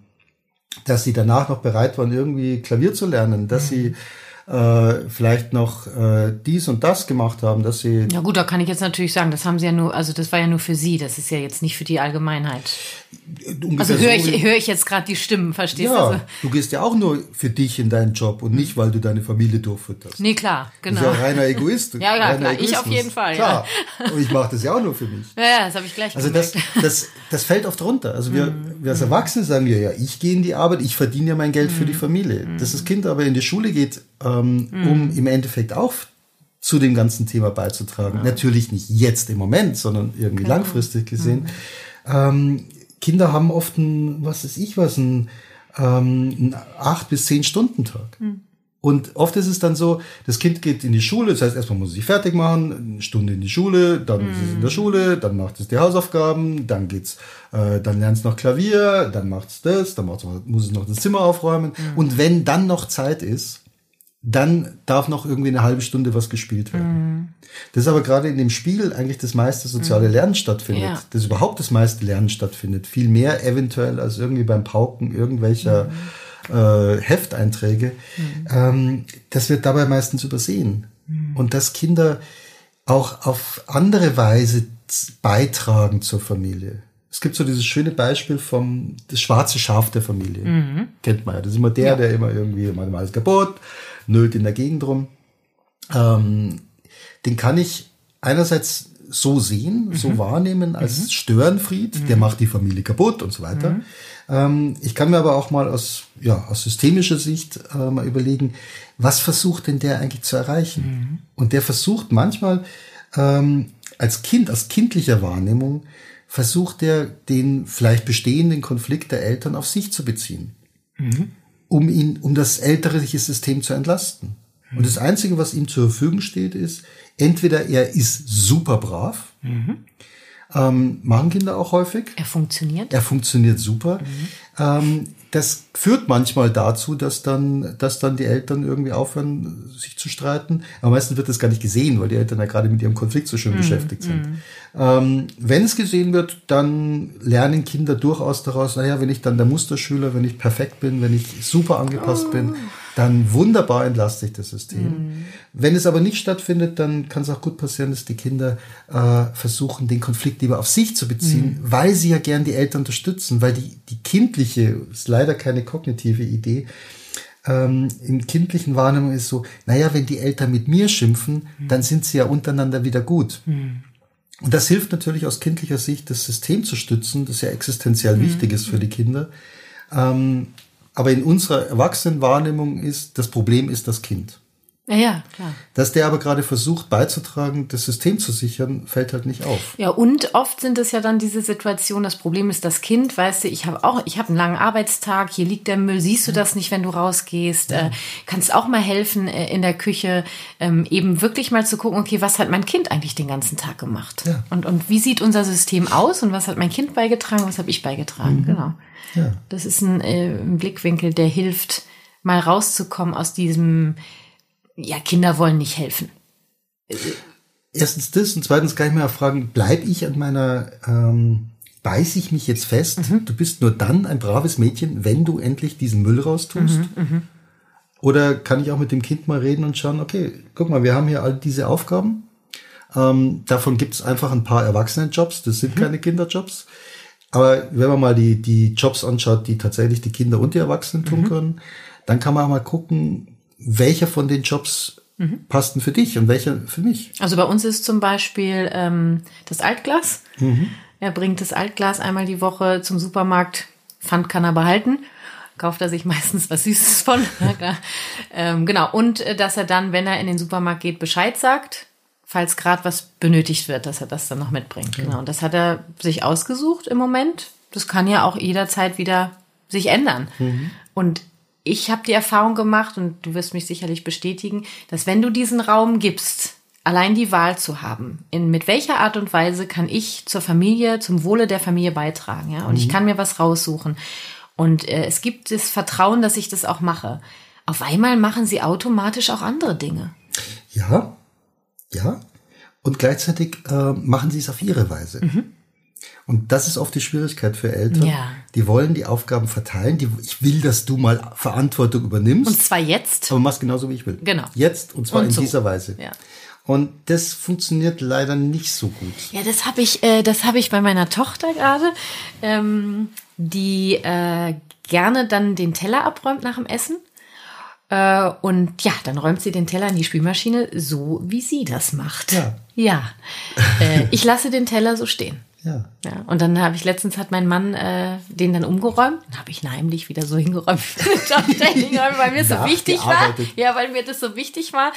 [0.86, 3.76] dass sie danach noch bereit waren, irgendwie Klavier zu lernen, dass mhm.
[3.76, 3.96] sie
[4.48, 8.08] äh, vielleicht noch äh, dies und das gemacht haben, dass sie.
[8.12, 10.32] Ja gut, da kann ich jetzt natürlich sagen, das haben sie ja nur, also das
[10.32, 12.72] war ja nur für sie, das ist ja jetzt nicht für die Allgemeinheit.
[13.64, 16.06] Ungefähr also höre ich, hör ich jetzt gerade die Stimmen, verstehst ja, du?
[16.14, 19.00] Also, du gehst ja auch nur für dich in deinen Job und nicht, weil du
[19.00, 20.20] deine Familie durchfütterst.
[20.20, 21.02] Nee, klar, genau.
[21.02, 21.94] Das ist ja reiner Egoist.
[22.00, 23.36] ja, ja, klar, ich auf jeden Fall.
[23.36, 23.66] Klar.
[24.00, 24.12] Ja.
[24.12, 25.28] Und ich mache das ja auch nur für mich.
[25.38, 28.14] Ja, ja das habe ich gleich Also das, das, das fällt oft runter.
[28.14, 28.76] Also wir, mhm.
[28.84, 31.52] wir als Erwachsene sagen ja, ja, ich gehe in die Arbeit, ich verdiene ja mein
[31.52, 31.76] Geld mhm.
[31.76, 31.98] für die mhm.
[31.98, 32.46] Familie.
[32.46, 32.58] Mhm.
[32.58, 35.18] Dass das Kind aber in die Schule geht, ähm, um mhm.
[35.18, 35.94] im Endeffekt auch
[36.60, 38.20] zu dem ganzen Thema beizutragen.
[38.20, 38.24] Ja.
[38.24, 40.56] Natürlich nicht jetzt im Moment, sondern irgendwie genau.
[40.56, 41.48] langfristig gesehen.
[42.06, 42.14] Mhm.
[42.14, 42.66] Ähm,
[43.02, 45.30] Kinder haben oft ein, was weiß ich was, ein,
[45.78, 48.20] ähm, ein acht bis zehn Stunden Tag.
[48.20, 48.42] Mhm.
[48.82, 51.78] Und oft ist es dann so, das Kind geht in die Schule, das heißt, erstmal
[51.78, 54.32] muss es sich fertig machen, eine Stunde in die Schule, dann mm.
[54.32, 54.74] ist es in der mhm.
[54.74, 57.18] Schule, dann macht es die Hausaufgaben, dann geht's,
[57.52, 60.98] äh, dann lernt es noch Klavier, dann macht es das, dann muss es noch das
[60.98, 61.74] Zimmer aufräumen.
[61.74, 62.00] Mm.
[62.00, 63.61] Und wenn dann noch Zeit ist,
[64.24, 66.94] dann darf noch irgendwie eine halbe Stunde was gespielt werden.
[66.94, 67.28] Mhm.
[67.74, 70.14] Das ist aber gerade in dem Spiel eigentlich das meiste soziale mhm.
[70.14, 71.02] Lernen stattfindet, ja.
[71.10, 72.86] das überhaupt das meiste Lernen stattfindet.
[72.86, 75.90] Viel mehr eventuell als irgendwie beim Pauken irgendwelcher
[76.50, 76.56] mhm.
[76.56, 77.94] äh, Hefteinträge.
[78.18, 78.48] Mhm.
[78.50, 80.86] Ähm, das wird dabei meistens übersehen.
[81.08, 81.36] Mhm.
[81.36, 82.20] Und dass Kinder
[82.86, 84.66] auch auf andere Weise
[85.24, 86.84] beitragen zur Familie.
[87.10, 90.88] Es gibt so dieses schöne Beispiel vom das schwarze Schaf der Familie.
[91.02, 91.42] Kennt man ja.
[91.42, 91.96] Das ist immer der, ja.
[91.96, 93.56] der immer irgendwie, manchmal ist kaputt,
[94.08, 95.08] nölt in der Gegend rum.
[95.94, 96.62] Ähm,
[97.26, 99.96] den kann ich einerseits so sehen, mhm.
[99.96, 101.10] so wahrnehmen als mhm.
[101.10, 102.08] Störenfried, mhm.
[102.08, 103.72] der macht die Familie kaputt und so weiter.
[103.72, 103.84] Mhm.
[104.30, 108.54] Ähm, ich kann mir aber auch mal aus, ja, aus systemischer Sicht äh, mal überlegen,
[108.98, 110.84] was versucht denn der eigentlich zu erreichen?
[110.84, 111.20] Mhm.
[111.36, 112.64] Und der versucht manchmal
[113.16, 115.84] ähm, als Kind, aus kindlicher Wahrnehmung,
[116.28, 120.56] versucht er, den vielleicht bestehenden Konflikt der Eltern auf sich zu beziehen,
[120.98, 121.32] mhm.
[121.72, 124.36] Um ihn, um das elterliche System zu entlasten.
[124.72, 124.78] Mhm.
[124.80, 126.84] Und das Einzige, was ihm zur Verfügung steht, ist,
[127.18, 129.86] entweder er ist super brav, mhm.
[130.54, 132.08] ähm, machen Kinder auch häufig.
[132.18, 132.94] Er funktioniert.
[132.94, 134.00] Er funktioniert super.
[134.00, 134.28] Mhm.
[134.60, 140.10] Ähm, das führt manchmal dazu, dass dann, dass dann die Eltern irgendwie aufhören, sich zu
[140.10, 140.64] streiten.
[140.82, 143.30] Aber meistens wird das gar nicht gesehen, weil die Eltern ja gerade mit ihrem Konflikt
[143.30, 144.22] so schön mm, beschäftigt sind.
[144.22, 144.38] Mm.
[144.78, 149.46] Ähm, wenn es gesehen wird, dann lernen Kinder durchaus daraus, naja, wenn ich dann der
[149.46, 152.32] Musterschüler, wenn ich perfekt bin, wenn ich super angepasst oh.
[152.32, 152.56] bin,
[152.96, 154.84] dann wunderbar entlaste ich das System.
[154.84, 155.26] Mhm.
[155.54, 158.58] Wenn es aber nicht stattfindet, dann kann es auch gut passieren, dass die Kinder
[158.90, 161.72] äh, versuchen, den Konflikt lieber auf sich zu beziehen, mhm.
[161.72, 166.24] weil sie ja gern die Eltern unterstützen, weil die, die kindliche, ist leider keine kognitive
[166.24, 166.68] Idee,
[167.46, 171.68] ähm, in kindlichen Wahrnehmung ist so, naja, wenn die Eltern mit mir schimpfen, mhm.
[171.68, 173.42] dann sind sie ja untereinander wieder gut.
[173.46, 173.84] Mhm.
[174.42, 178.22] Und das hilft natürlich aus kindlicher Sicht, das System zu stützen, das ja existenziell mhm.
[178.24, 179.30] wichtig ist für die Kinder.
[179.92, 180.48] Ähm,
[180.94, 184.41] aber in unserer Erwachsenenwahrnehmung ist, das Problem ist das Kind.
[184.88, 185.54] Ja, ja, klar.
[185.76, 189.76] Dass der aber gerade versucht beizutragen, das System zu sichern, fällt halt nicht auf.
[189.78, 193.44] Ja, und oft sind es ja dann diese Situationen, das Problem ist das Kind, weißt
[193.44, 196.32] du, ich habe auch, ich habe einen langen Arbeitstag, hier liegt der Müll, siehst du
[196.32, 197.88] das nicht, wenn du rausgehst, ja.
[197.88, 197.92] äh,
[198.26, 200.24] kannst auch mal helfen äh, in der Küche,
[200.60, 203.78] ähm, eben wirklich mal zu gucken, okay, was hat mein Kind eigentlich den ganzen Tag
[203.78, 204.24] gemacht?
[204.26, 204.44] Ja.
[204.50, 207.70] Und, und wie sieht unser System aus und was hat mein Kind beigetragen, was habe
[207.70, 208.46] ich beigetragen, mhm.
[208.46, 208.74] genau.
[209.14, 209.34] Ja.
[209.50, 211.84] Das ist ein, äh, ein Blickwinkel, der hilft,
[212.24, 213.96] mal rauszukommen aus diesem,
[214.76, 216.10] ja, Kinder wollen nicht helfen.
[217.74, 221.52] Erstens das und zweitens kann ich mir auch fragen, bleib ich an meiner, ähm,
[221.84, 223.26] beiß ich mich jetzt fest, mhm.
[223.26, 226.80] du bist nur dann ein braves Mädchen, wenn du endlich diesen Müll raustust?
[226.96, 227.22] Mhm, mh.
[228.02, 230.96] Oder kann ich auch mit dem Kind mal reden und schauen, okay, guck mal, wir
[230.96, 232.24] haben hier all diese Aufgaben.
[232.96, 235.80] Ähm, davon gibt es einfach ein paar Erwachsenenjobs, das sind mhm.
[235.80, 236.66] keine Kinderjobs.
[237.30, 241.06] Aber wenn man mal die, die Jobs anschaut, die tatsächlich die Kinder und die Erwachsenen
[241.06, 241.28] tun mhm.
[241.28, 241.62] können,
[242.06, 243.31] dann kann man auch mal gucken,
[243.66, 245.46] welcher von den Jobs mhm.
[245.48, 247.12] passt denn für dich und welcher für mich.
[247.20, 250.24] Also bei uns ist zum Beispiel ähm, das Altglas.
[250.40, 250.70] Mhm.
[251.00, 253.68] Er bringt das Altglas einmal die Woche zum Supermarkt.
[254.00, 255.00] Pfand kann er behalten.
[255.58, 257.22] Kauft er sich meistens was Süßes von.
[258.34, 258.92] ähm, genau.
[258.92, 261.88] Und äh, dass er dann, wenn er in den Supermarkt geht, Bescheid sagt
[262.32, 264.96] falls gerade was benötigt wird, dass er das dann noch mitbringt.
[264.96, 265.20] Genau.
[265.20, 267.52] Und das hat er sich ausgesucht im Moment.
[267.72, 269.32] Das kann ja auch jederzeit wieder
[269.68, 270.30] sich ändern.
[270.40, 270.72] Mhm.
[270.94, 271.24] Und
[271.64, 275.60] ich habe die Erfahrung gemacht, und du wirst mich sicherlich bestätigen, dass wenn du diesen
[275.60, 280.26] Raum gibst, allein die Wahl zu haben, in mit welcher Art und Weise kann ich
[280.26, 282.78] zur Familie, zum Wohle der Familie beitragen, ja, und mhm.
[282.78, 283.98] ich kann mir was raussuchen.
[284.56, 287.22] Und äh, es gibt das Vertrauen, dass ich das auch mache.
[287.66, 290.14] Auf einmal machen sie automatisch auch andere Dinge.
[290.72, 291.16] Ja,
[291.92, 292.22] ja.
[292.84, 295.24] Und gleichzeitig äh, machen sie es auf ihre Weise.
[295.24, 295.54] Mhm.
[296.28, 298.06] Und das ist oft die Schwierigkeit für Eltern.
[298.06, 298.32] Ja.
[298.56, 299.98] Die wollen die Aufgaben verteilen.
[299.98, 302.52] Die, ich will, dass du mal Verantwortung übernimmst.
[302.52, 303.32] Und zwar jetzt.
[303.32, 304.20] Aber machst genauso, wie ich will.
[304.24, 304.46] Genau.
[304.56, 305.42] Jetzt und zwar und in so.
[305.42, 305.98] dieser Weise.
[306.00, 306.12] Ja.
[306.66, 309.14] Und das funktioniert leider nicht so gut.
[309.32, 311.92] Ja, das habe ich, äh, das habe ich bei meiner Tochter gerade,
[312.42, 314.56] ähm, die äh,
[314.88, 316.98] gerne dann den Teller abräumt nach dem Essen
[317.92, 321.92] äh, und ja, dann räumt sie den Teller in die Spülmaschine, so wie sie das
[321.92, 322.32] macht.
[322.32, 322.56] Ja.
[322.74, 323.12] Ja.
[323.82, 325.42] Äh, ich lasse den Teller so stehen.
[325.64, 325.86] Ja.
[326.04, 326.24] ja.
[326.26, 329.22] Und dann habe ich letztens hat mein Mann äh, den dann umgeräumt.
[329.30, 330.82] Dann habe ich ihn heimlich wieder so hingeräumt,
[332.18, 333.36] weil mir so wichtig war.
[333.56, 334.92] Ja, weil mir das so wichtig war,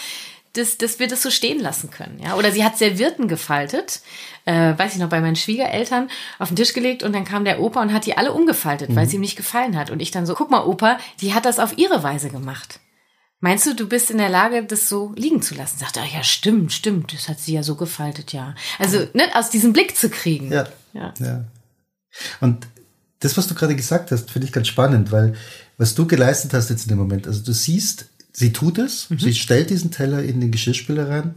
[0.55, 2.18] dass, dass wir das so stehen lassen können.
[2.22, 2.37] Ja?
[2.37, 4.00] Oder sie hat Servierten gefaltet,
[4.46, 7.61] äh, weiß ich noch, bei meinen Schwiegereltern auf den Tisch gelegt und dann kam der
[7.61, 8.96] Opa und hat die alle umgefaltet, mhm.
[8.96, 9.90] weil sie ihm nicht gefallen hat.
[9.90, 12.79] Und ich dann so, guck mal, Opa, die hat das auf ihre Weise gemacht.
[13.44, 15.78] Meinst du, du bist in der Lage, das so liegen zu lassen?
[15.78, 18.55] Sagt er, ja, stimmt, stimmt, das hat sie ja so gefaltet, ja.
[18.78, 20.51] Also, ne, aus diesem Blick zu kriegen.
[20.51, 20.66] Ja.
[20.95, 21.12] Ja.
[21.18, 21.45] ja.
[22.40, 22.66] Und
[23.20, 25.34] das, was du gerade gesagt hast, finde ich ganz spannend, weil
[25.76, 29.18] was du geleistet hast jetzt in dem Moment, also du siehst sie tut es, mhm.
[29.18, 31.34] sie stellt diesen Teller in den Geschirrspüler rein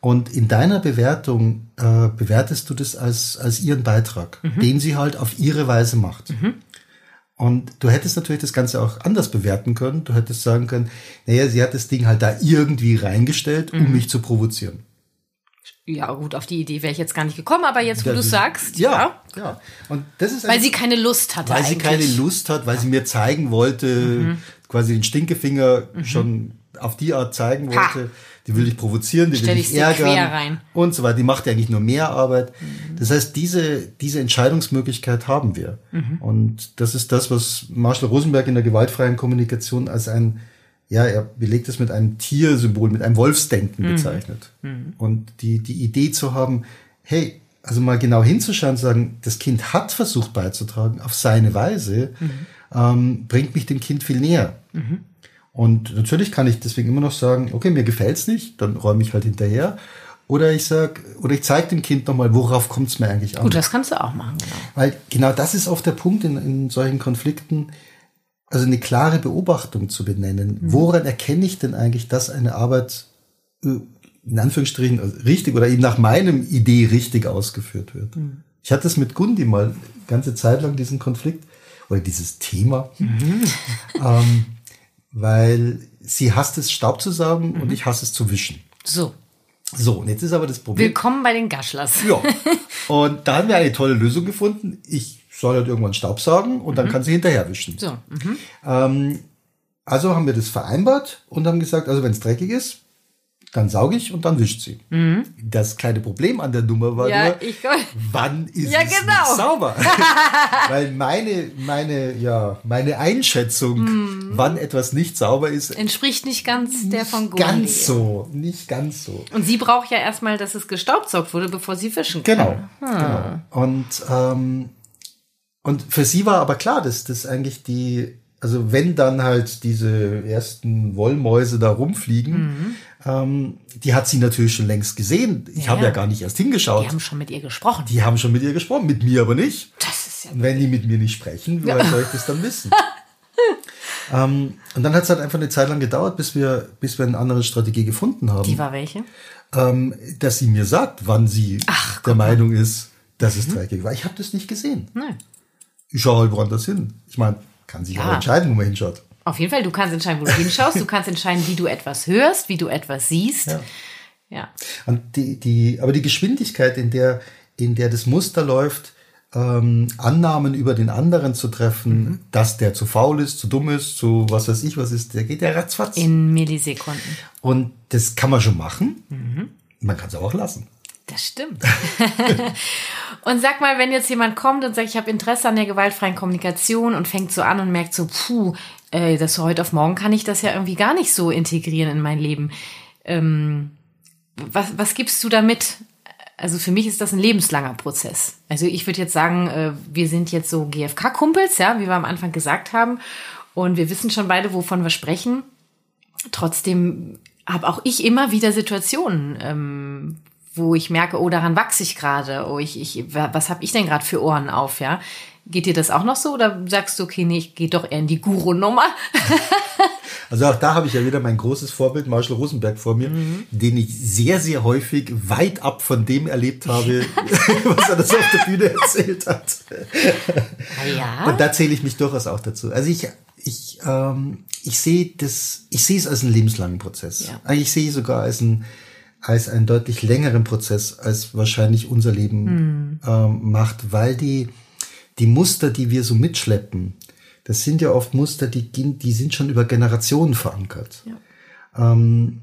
[0.00, 4.60] und in deiner Bewertung äh, bewertest du das als, als ihren Beitrag, mhm.
[4.60, 6.30] den sie halt auf ihre Weise macht.
[6.30, 6.54] Mhm.
[7.40, 10.04] Und du hättest natürlich das Ganze auch anders bewerten können.
[10.04, 10.90] Du hättest sagen können,
[11.24, 13.92] naja, sie hat das Ding halt da irgendwie reingestellt, um mhm.
[13.92, 14.80] mich zu provozieren.
[15.86, 18.22] Ja, gut, auf die Idee wäre ich jetzt gar nicht gekommen, aber jetzt, wo du
[18.22, 19.40] sagst, ja, ja.
[19.42, 19.60] ja.
[19.88, 21.48] Und das ist weil sie keine Lust hatte.
[21.48, 21.68] Weil eigentlich.
[21.70, 24.38] sie keine Lust hat, weil sie mir zeigen wollte, mhm.
[24.68, 26.04] quasi den Stinkefinger mhm.
[26.04, 28.04] schon auf die Art zeigen wollte.
[28.04, 28.10] Ha.
[28.46, 31.16] Die will dich provozieren, die Stell will dich ärgern und so weiter.
[31.16, 32.52] Die macht ja eigentlich nur mehr Arbeit.
[32.60, 32.96] Mhm.
[32.96, 35.78] Das heißt, diese, diese Entscheidungsmöglichkeit haben wir.
[35.92, 36.18] Mhm.
[36.20, 40.40] Und das ist das, was Marshall Rosenberg in der gewaltfreien Kommunikation als ein
[40.90, 43.94] ja, er belegt es mit einem Tiersymbol, mit einem Wolfsdenken mhm.
[43.94, 44.50] bezeichnet.
[44.62, 44.94] Mhm.
[44.98, 46.64] Und die, die Idee zu haben,
[47.04, 52.30] hey, also mal genau hinzuschauen, sagen, das Kind hat versucht beizutragen auf seine Weise, mhm.
[52.74, 54.58] ähm, bringt mich dem Kind viel näher.
[54.72, 55.04] Mhm.
[55.60, 59.12] Und natürlich kann ich deswegen immer noch sagen, okay, mir gefällt's nicht, dann räume ich
[59.12, 59.76] halt hinterher.
[60.26, 63.42] Oder ich sag, oder ich zeige dem Kind nochmal, worauf kommt's mir eigentlich an.
[63.42, 64.56] Gut, das kannst du auch machen, genau.
[64.74, 67.72] Weil genau das ist oft der Punkt in, in solchen Konflikten
[68.46, 70.60] also eine klare Beobachtung zu benennen.
[70.62, 70.72] Mhm.
[70.72, 73.04] Woran erkenne ich denn eigentlich, dass eine Arbeit
[73.62, 73.80] äh,
[74.24, 78.16] in Anführungsstrichen also richtig oder eben nach meinem Idee richtig ausgeführt wird?
[78.16, 78.44] Mhm.
[78.62, 79.74] Ich hatte es mit Gundi mal
[80.06, 81.44] ganze Zeit lang diesen Konflikt
[81.90, 83.44] oder dieses Thema, mhm.
[84.02, 84.46] ähm,
[85.12, 87.72] weil sie hasst es, Staub zu saugen und mhm.
[87.72, 88.60] ich hasse es zu wischen.
[88.84, 89.14] So.
[89.72, 90.88] So, und jetzt ist aber das Problem.
[90.88, 92.02] Willkommen bei den Gaschlers.
[92.02, 92.20] Ja.
[92.88, 94.82] Und da haben wir eine tolle Lösung gefunden.
[94.84, 96.90] Ich soll halt irgendwann Staub saugen und dann mhm.
[96.90, 97.78] kann sie hinterher wischen.
[97.78, 97.96] So.
[98.08, 98.36] Mhm.
[98.64, 99.18] Ähm,
[99.84, 102.80] also haben wir das vereinbart und haben gesagt, also wenn es dreckig ist,
[103.52, 104.78] dann sauge ich und dann wischt sie.
[104.90, 105.24] Mhm.
[105.42, 107.36] Das kleine Problem an der Nummer war ja, nur,
[108.12, 109.36] wann ist ja, es genau.
[109.36, 109.74] sauber?
[110.68, 114.30] Weil meine, meine, ja, meine Einschätzung, mhm.
[114.34, 117.44] wann etwas nicht sauber ist, entspricht nicht ganz nicht der von Gurli.
[117.44, 119.24] Ganz so, nicht ganz so.
[119.32, 122.38] Und sie braucht ja erstmal, dass es gestaubsaugt wurde, bevor sie wischen kann.
[122.38, 122.50] Genau.
[122.80, 122.98] Hm.
[122.98, 123.40] genau.
[123.50, 124.68] Und ähm,
[125.62, 130.24] und für sie war aber klar, dass das eigentlich die, also wenn dann halt diese
[130.24, 132.74] ersten Wollmäuse da rumfliegen, mhm.
[133.04, 135.46] Ähm, die hat sie natürlich schon längst gesehen.
[135.54, 136.84] Ich ja, habe ja gar nicht erst hingeschaut.
[136.84, 137.84] Die haben schon mit ihr gesprochen.
[137.88, 139.72] Die haben schon mit ihr gesprochen, mit mir aber nicht.
[139.78, 140.30] Das ist ja.
[140.32, 142.70] Und wenn die mit mir nicht sprechen, woher soll ich das dann wissen?
[144.12, 147.06] ähm, und dann hat es halt einfach eine Zeit lang gedauert, bis wir, bis wir
[147.06, 148.44] eine andere Strategie gefunden haben.
[148.44, 149.04] Die war welche?
[149.54, 153.40] Ähm, dass sie mir sagt, wann sie Ach, der Meinung ist, dass mhm.
[153.40, 153.92] es dreckig war.
[153.92, 154.88] Ich habe das nicht gesehen.
[154.94, 155.16] Nein
[155.90, 156.94] ich schaue halt woanders hin.
[157.08, 157.36] Ich meine,
[157.66, 158.08] kann sich ja.
[158.08, 159.02] auch entscheiden, wo man hinschaut.
[159.24, 160.80] Auf jeden Fall, du kannst entscheiden, wo du hinschaust.
[160.80, 163.48] Du kannst entscheiden, wie du etwas hörst, wie du etwas siehst.
[163.48, 163.60] Ja.
[164.30, 164.48] ja.
[164.86, 167.20] Und die, die, aber die Geschwindigkeit, in der,
[167.56, 168.92] in der das Muster läuft,
[169.34, 172.20] ähm, Annahmen über den anderen zu treffen, mhm.
[172.32, 175.24] dass der zu faul ist, zu dumm ist, zu was weiß ich, was ist, der
[175.24, 175.96] geht ja ratzfatz.
[175.96, 177.16] In Millisekunden.
[177.40, 179.04] Und das kann man schon machen.
[179.08, 179.50] Mhm.
[179.80, 180.66] Man kann es auch lassen.
[181.06, 181.62] Das stimmt.
[183.22, 186.14] und sag mal, wenn jetzt jemand kommt und sagt, ich habe Interesse an der gewaltfreien
[186.14, 188.54] Kommunikation und fängt so an und merkt so, puh,
[188.90, 192.00] äh, das heute auf morgen kann ich das ja irgendwie gar nicht so integrieren in
[192.00, 192.50] mein Leben.
[193.04, 193.72] Ähm,
[194.36, 195.76] was, was gibst du damit?
[196.36, 198.38] Also für mich ist das ein lebenslanger Prozess.
[198.48, 202.04] Also ich würde jetzt sagen, äh, wir sind jetzt so GFK-Kumpels, ja, wie wir am
[202.06, 202.98] Anfang gesagt haben.
[203.54, 205.42] Und wir wissen schon beide, wovon wir sprechen.
[206.32, 210.16] Trotzdem habe auch ich immer wieder Situationen, ähm,
[210.54, 213.86] wo ich merke, oh, daran wachse ich gerade, oh, ich, ich, was habe ich denn
[213.86, 215.00] gerade für Ohren auf, ja?
[215.50, 217.98] Geht dir das auch noch so oder sagst du, okay, nee, ich gehe doch eher
[217.98, 218.84] in die Guru-Nummer?
[220.30, 223.46] also auch da habe ich ja wieder mein großes Vorbild, Marshall Rosenberg, vor mir, mhm.
[223.50, 227.04] den ich sehr, sehr häufig weit ab von dem erlebt habe,
[227.64, 229.56] was er das auf der Bühne erzählt hat.
[230.80, 231.24] Ah, ja.
[231.26, 232.72] Und da zähle ich mich durchaus auch dazu.
[232.72, 237.28] Also ich, ich, ähm, ich sehe das, ich sehe es als einen lebenslangen Prozess.
[237.28, 237.52] Ja.
[237.52, 238.64] Ich sehe sogar als ein
[239.20, 243.00] als einen deutlich längeren Prozess, als wahrscheinlich unser Leben mhm.
[243.06, 244.48] ähm, macht, weil die,
[245.20, 246.94] die Muster, die wir so mitschleppen,
[247.44, 251.04] das sind ja oft Muster, die, die sind schon über Generationen verankert.
[251.06, 251.92] Ja.
[251.92, 252.40] Ähm,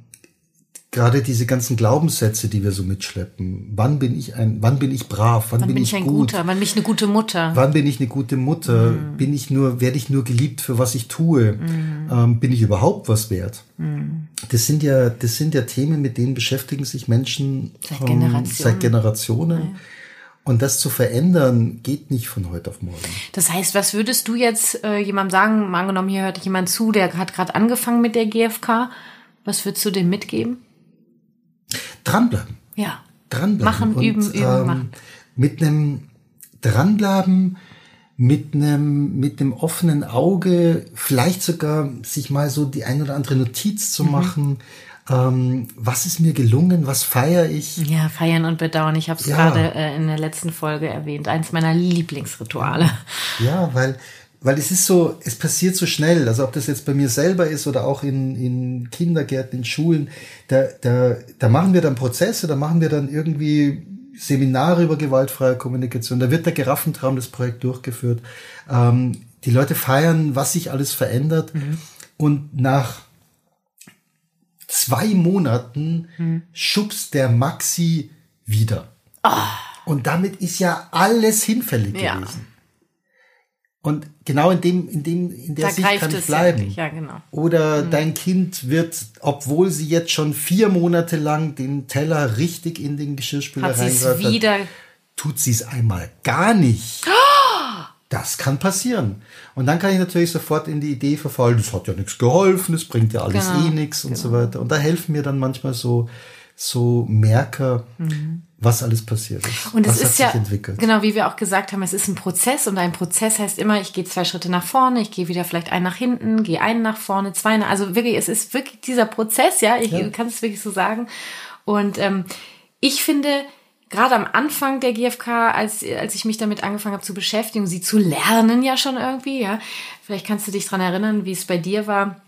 [0.92, 3.72] gerade diese ganzen Glaubenssätze, die wir so mitschleppen.
[3.76, 5.52] Wann bin ich ein, wann bin ich brav?
[5.52, 6.32] Wann, wann bin, bin, ich, ein gut?
[6.32, 6.48] guter?
[6.48, 7.52] Wann bin ich eine gute Mutter?
[7.56, 8.92] Wann bin ich eine gute Mutter?
[8.92, 9.18] Mm.
[9.18, 11.54] Bin ich nur, werde ich nur geliebt für was ich tue?
[11.54, 12.12] Mm.
[12.12, 13.64] Ähm, bin ich überhaupt was wert?
[13.78, 14.28] Mm.
[14.50, 18.46] Das sind ja, das sind ja Themen, mit denen beschäftigen sich Menschen seit ähm, Generationen.
[18.46, 19.60] Seit Generationen.
[19.60, 19.80] Ja.
[20.48, 22.98] Und das zu verändern, geht nicht von heute auf morgen.
[23.34, 25.70] Das heißt, was würdest du jetzt äh, jemandem sagen?
[25.70, 28.90] Mal angenommen, hier hört jemand zu, der hat gerade angefangen mit der GfK.
[29.44, 30.58] Was würdest du dem mitgeben?
[32.08, 32.58] dranbleiben.
[32.76, 33.04] Ja.
[33.30, 33.66] Dranbleiben.
[33.66, 34.92] Machen, und, üben, üben, ähm, machen.
[35.36, 36.04] Mit einem
[36.62, 37.58] dranbleiben,
[38.16, 43.36] mit einem mit einem offenen Auge, vielleicht sogar sich mal so die ein oder andere
[43.36, 44.58] Notiz zu machen.
[45.10, 46.86] Ähm, was ist mir gelungen?
[46.86, 47.78] Was feiere ich?
[47.78, 48.96] Ja, feiern und bedauern.
[48.96, 49.36] Ich habe es Ja.
[49.38, 51.28] gerade äh, in der letzten Folge erwähnt.
[51.28, 52.90] Eins meiner Lieblingsrituale.
[53.40, 53.96] Ja, weil,
[54.42, 56.28] weil es ist so, es passiert so schnell.
[56.28, 60.10] Also ob das jetzt bei mir selber ist oder auch in, in Kindergärten, in Schulen,
[60.50, 63.84] da, da, da machen wir dann Prozesse, da machen wir dann irgendwie
[64.20, 66.20] Seminare über gewaltfreie Kommunikation.
[66.20, 68.22] Da wird der Giraffentraum das Projekt durchgeführt.
[68.70, 69.14] Ähm,
[69.46, 71.54] die Leute feiern, was sich alles verändert.
[72.18, 73.02] Und nach
[74.68, 78.12] zwei Monaten schubst der Maxi
[78.46, 78.90] wieder.
[79.86, 82.16] Und damit ist ja alles hinfällig Ja.
[82.16, 82.48] gewesen.
[83.82, 86.66] Und genau in dem, in dem, in der Da Sicht kann ich es ja bleiben.
[86.66, 86.76] nicht.
[86.78, 87.22] Ja, genau.
[87.32, 92.98] Oder dein Kind wird, obwohl sie jetzt schon vier Monate lang den Teller richtig in
[92.98, 94.22] den Geschirrspüler reingehört
[94.62, 94.68] hat,
[95.16, 97.06] tut sie es einmal gar nicht.
[98.10, 99.22] Das kann passieren.
[99.54, 102.72] Und dann kann ich natürlich sofort in die Idee verfallen, das hat ja nichts geholfen,
[102.72, 104.62] das bringt ja alles Genau, eh nichts und so weiter.
[104.62, 106.08] Und da helfen mir dann manchmal so,
[106.56, 107.86] so Merker,
[108.60, 109.74] was alles passiert ist.
[109.74, 110.80] Und es ist ja, sich entwickelt.
[110.80, 113.80] genau wie wir auch gesagt haben, es ist ein Prozess und ein Prozess heißt immer,
[113.82, 116.82] ich gehe zwei Schritte nach vorne, ich gehe wieder vielleicht einen nach hinten, gehe einen
[116.82, 120.10] nach vorne, zwei nach, also wirklich, es ist wirklich dieser Prozess, ja, ich Ja.
[120.10, 121.08] kann es wirklich so sagen.
[121.66, 122.24] Und ähm,
[122.80, 123.28] ich finde,
[123.90, 127.82] gerade am Anfang der GfK, als, als ich mich damit angefangen habe zu beschäftigen, sie
[127.82, 129.60] zu lernen ja schon irgendwie, ja,
[130.04, 132.22] vielleicht kannst du dich dran erinnern, wie es bei dir war,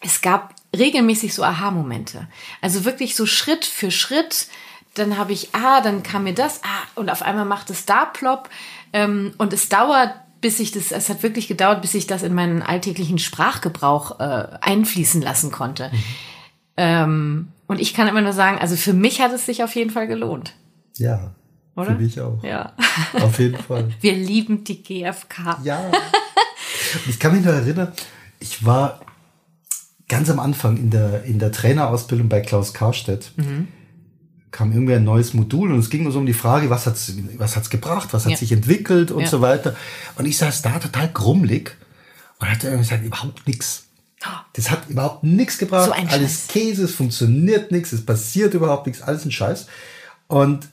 [0.00, 2.26] es gab regelmäßig so Aha-Momente.
[2.60, 4.48] Also wirklich so Schritt für Schritt.
[4.94, 8.06] Dann habe ich, ah, dann kam mir das, ah, und auf einmal macht es da
[8.06, 8.48] plopp.
[8.92, 12.34] Ähm, und es dauert, bis ich das, es hat wirklich gedauert, bis ich das in
[12.34, 15.90] meinen alltäglichen Sprachgebrauch äh, einfließen lassen konnte.
[16.76, 19.90] Ähm, und ich kann immer nur sagen, also für mich hat es sich auf jeden
[19.90, 20.54] Fall gelohnt.
[20.98, 21.34] Ja,
[21.76, 21.86] Oder?
[21.94, 22.42] für mich auch.
[22.42, 22.72] Ja.
[23.14, 23.88] Auf jeden Fall.
[24.00, 25.58] Wir lieben die GfK.
[25.64, 25.90] Ja.
[27.08, 27.92] Ich kann mich noch erinnern,
[28.40, 29.00] ich war
[30.08, 33.32] ganz am Anfang in der, in der Trainerausbildung bei Klaus Karstedt.
[34.50, 37.54] Kam irgendwie ein neues Modul und es ging so um die Frage, was hat's, was
[37.56, 38.36] hat's gebracht, was hat Ja.
[38.36, 39.28] sich entwickelt und Ja.
[39.28, 39.76] so weiter.
[40.16, 41.76] Und ich saß da total grummelig
[42.40, 43.84] und hatte irgendwie gesagt, überhaupt nichts.
[44.54, 45.86] Das hat überhaupt nichts gebracht.
[45.86, 49.66] So alles Käse, es funktioniert nichts, es passiert überhaupt nichts, alles ein Scheiß.
[50.26, 50.68] Und,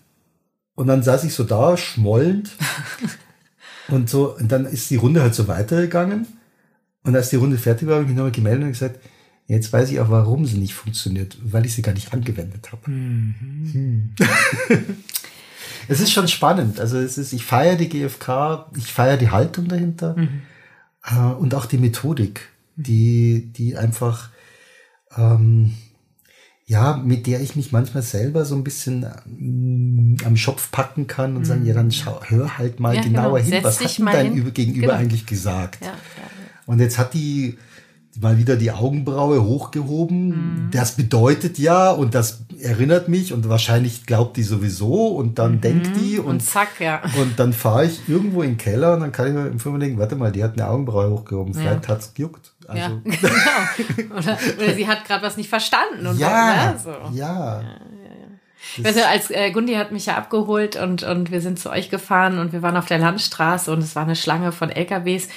[0.78, 2.52] und dann saß ich so da, schmollend.
[3.88, 6.28] und so, und dann ist die Runde halt so weitergegangen.
[7.04, 9.00] Und als die Runde fertig war, habe ich mich nochmal gemeldet und gesagt,
[9.48, 12.86] jetzt weiß ich auch, warum sie nicht funktioniert, weil ich sie gar nicht angewendet habe.
[12.86, 14.14] Hm.
[15.88, 16.80] es ist schon spannend.
[16.80, 20.16] Also es ist, ich feiere die GfK, ich feiere die Haltung dahinter
[21.04, 24.30] äh, und auch die Methodik, die, die einfach
[25.16, 25.74] ähm,
[26.70, 29.05] ja, mit der ich mich manchmal selber so ein bisschen
[29.39, 33.24] ähm, am Schopf packen kann und sagen, ja, dann schau, hör halt mal Ja, genauer
[33.24, 33.38] genau.
[33.38, 34.36] hin, Setz was hat dein hin.
[34.36, 34.99] Über- Gegenüber Genau.
[34.99, 35.80] eigentlich gesagt?
[35.82, 35.93] Ja, ja,
[36.65, 37.57] Und jetzt hat die
[38.20, 40.28] mal wieder die Augenbraue hochgehoben.
[40.30, 40.72] Mhm.
[40.72, 45.91] Das bedeutet ja, und das erinnert mich, und wahrscheinlich glaubt die sowieso, und dann denkt
[45.97, 47.01] die, Und und, zack, ja.
[47.20, 49.80] und dann fahre ich irgendwo in den Keller, und dann kann ich mir im Film
[49.80, 52.53] denken, warte mal, die hat eine Augenbraue hochgehoben, vielleicht hat's gejuckt.
[52.68, 53.01] Also, Ja,
[53.95, 54.16] genau.
[54.16, 56.08] Oder, oder sie hat gerade was nicht verstanden.
[56.08, 56.91] Und ja, ne, so.
[57.14, 57.62] ja.
[58.78, 61.89] Weißt du, als äh, Gundi hat mich ja abgeholt und, und wir sind zu euch
[61.89, 65.30] gefahren und wir waren auf der Landstraße und es war eine Schlange von LKWs.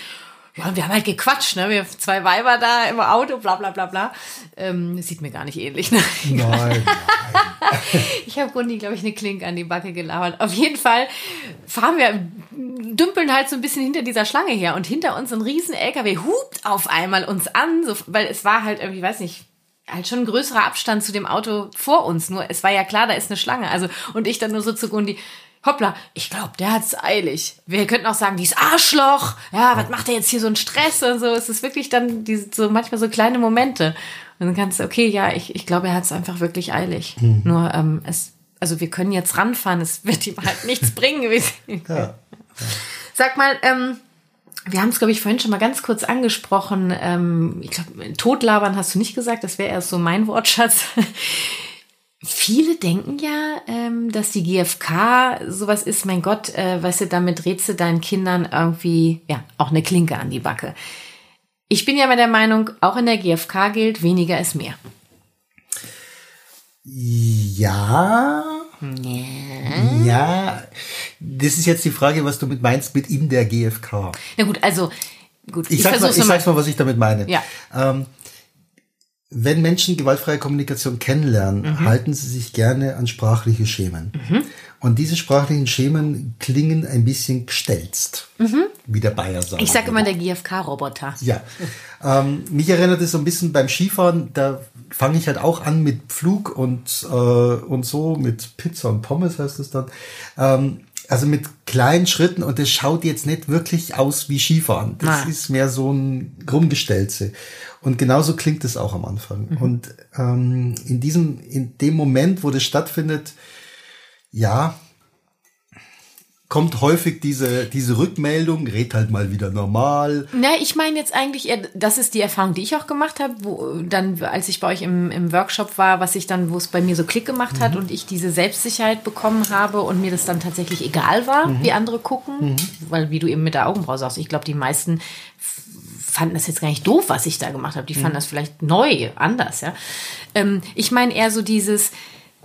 [0.61, 1.69] Ja, und wir haben halt gequatscht, ne?
[1.69, 4.13] Wir zwei Weiber da im Auto, bla bla bla bla.
[4.57, 6.03] Ähm, sieht mir gar nicht ähnlich, ne?
[6.31, 6.85] Nein,
[8.27, 10.41] Ich habe Gundi, glaube ich, eine Klinke an die Backe gelabert.
[10.41, 11.07] Auf jeden Fall
[11.67, 12.27] fahren wir,
[12.95, 16.19] dümpeln halt so ein bisschen hinter dieser Schlange her und hinter uns ein riesen LKW
[16.19, 19.45] hupt auf einmal uns an, so, weil es war halt irgendwie, weiß nicht,
[19.89, 22.31] halt schon ein größerer Abstand zu dem Auto vor uns.
[22.31, 23.71] Nur es war ja klar, da ist eine Schlange.
[23.71, 25.19] Also und ich dann nur so zu Gundi.
[25.65, 27.57] Hoppla, ich glaube, der hat's eilig.
[27.67, 29.35] Wir könnten auch sagen, dies Arschloch.
[29.53, 31.27] Ja, was macht der jetzt hier so einen Stress und so?
[31.27, 33.95] Es ist wirklich dann diese, so manchmal so kleine Momente.
[34.39, 37.17] Und dann kannst du, okay, ja, ich, ich glaube, er hat's einfach wirklich eilig.
[37.45, 41.23] Nur ähm, es, also wir können jetzt ranfahren, es wird ihm halt nichts bringen.
[41.89, 42.15] ja.
[43.13, 43.99] Sag mal, ähm,
[44.65, 46.95] wir haben es, glaube ich, vorhin schon mal ganz kurz angesprochen.
[46.99, 50.85] Ähm, ich glaube, totlabern hast du nicht gesagt, das wäre erst so mein Wortschatz.
[52.23, 57.45] Viele denken ja, ähm, dass die GfK sowas ist, mein Gott, äh, weißt du, damit
[57.45, 60.75] drehst du deinen Kindern irgendwie, ja, auch eine Klinke an die Backe.
[61.69, 64.75] Ich bin ja immer der Meinung, auch in der GfK gilt, weniger ist mehr.
[66.85, 68.45] Ja.
[70.05, 70.63] Ja.
[71.21, 74.13] Das ist jetzt die Frage, was du mit meinst mit in der GfK.
[74.37, 74.91] Na gut, also,
[75.51, 77.31] gut, Ich, ich, sag's, mal, ich sag's mal, was ich damit meine.
[77.31, 77.43] Ja.
[77.75, 78.07] Ähm,
[79.31, 81.81] wenn Menschen gewaltfreie Kommunikation kennenlernen, Mhm.
[81.85, 84.13] halten sie sich gerne an sprachliche Schemen.
[84.81, 88.29] Und diese sprachlichen Schemen klingen ein bisschen gestelzt,
[88.87, 89.63] wie der Bayer sagt.
[89.63, 91.15] Ich sage immer der GFK-Roboter.
[91.21, 91.43] Ja,
[92.03, 94.61] ähm, mich erinnert es so ein bisschen beim Skifahren, da
[94.91, 99.39] fange ich halt auch an mit Flug und, äh, und so, mit Pizza und Pommes
[99.39, 99.87] heißt es dann.
[100.37, 100.81] Ähm,
[101.11, 104.97] also mit kleinen Schritten und das schaut jetzt nicht wirklich aus wie Skifahren.
[104.99, 105.29] Das Nein.
[105.29, 107.33] ist mehr so ein Rumgestelze.
[107.81, 109.49] Und genauso klingt es auch am Anfang.
[109.51, 109.57] Mhm.
[109.57, 113.33] Und ähm, in diesem, in dem Moment, wo das stattfindet,
[114.31, 114.79] ja,
[116.51, 120.27] kommt häufig diese, diese Rückmeldung, red halt mal wieder normal.
[120.33, 123.35] Na, ich meine jetzt eigentlich eher, das ist die Erfahrung, die ich auch gemacht habe,
[123.43, 126.67] wo dann, als ich bei euch im, im Workshop war, was ich dann, wo es
[126.67, 130.25] bei mir so Klick gemacht hat und ich diese Selbstsicherheit bekommen habe und mir das
[130.25, 132.57] dann tatsächlich egal war, wie andere gucken,
[132.89, 135.01] weil wie du eben mit der Augenbraue sagst, ich glaube, die meisten
[135.39, 137.87] fanden das jetzt gar nicht doof, was ich da gemacht habe.
[137.87, 139.73] Die fanden das vielleicht neu, anders, ja.
[140.35, 141.93] Ähm, ich meine eher so dieses,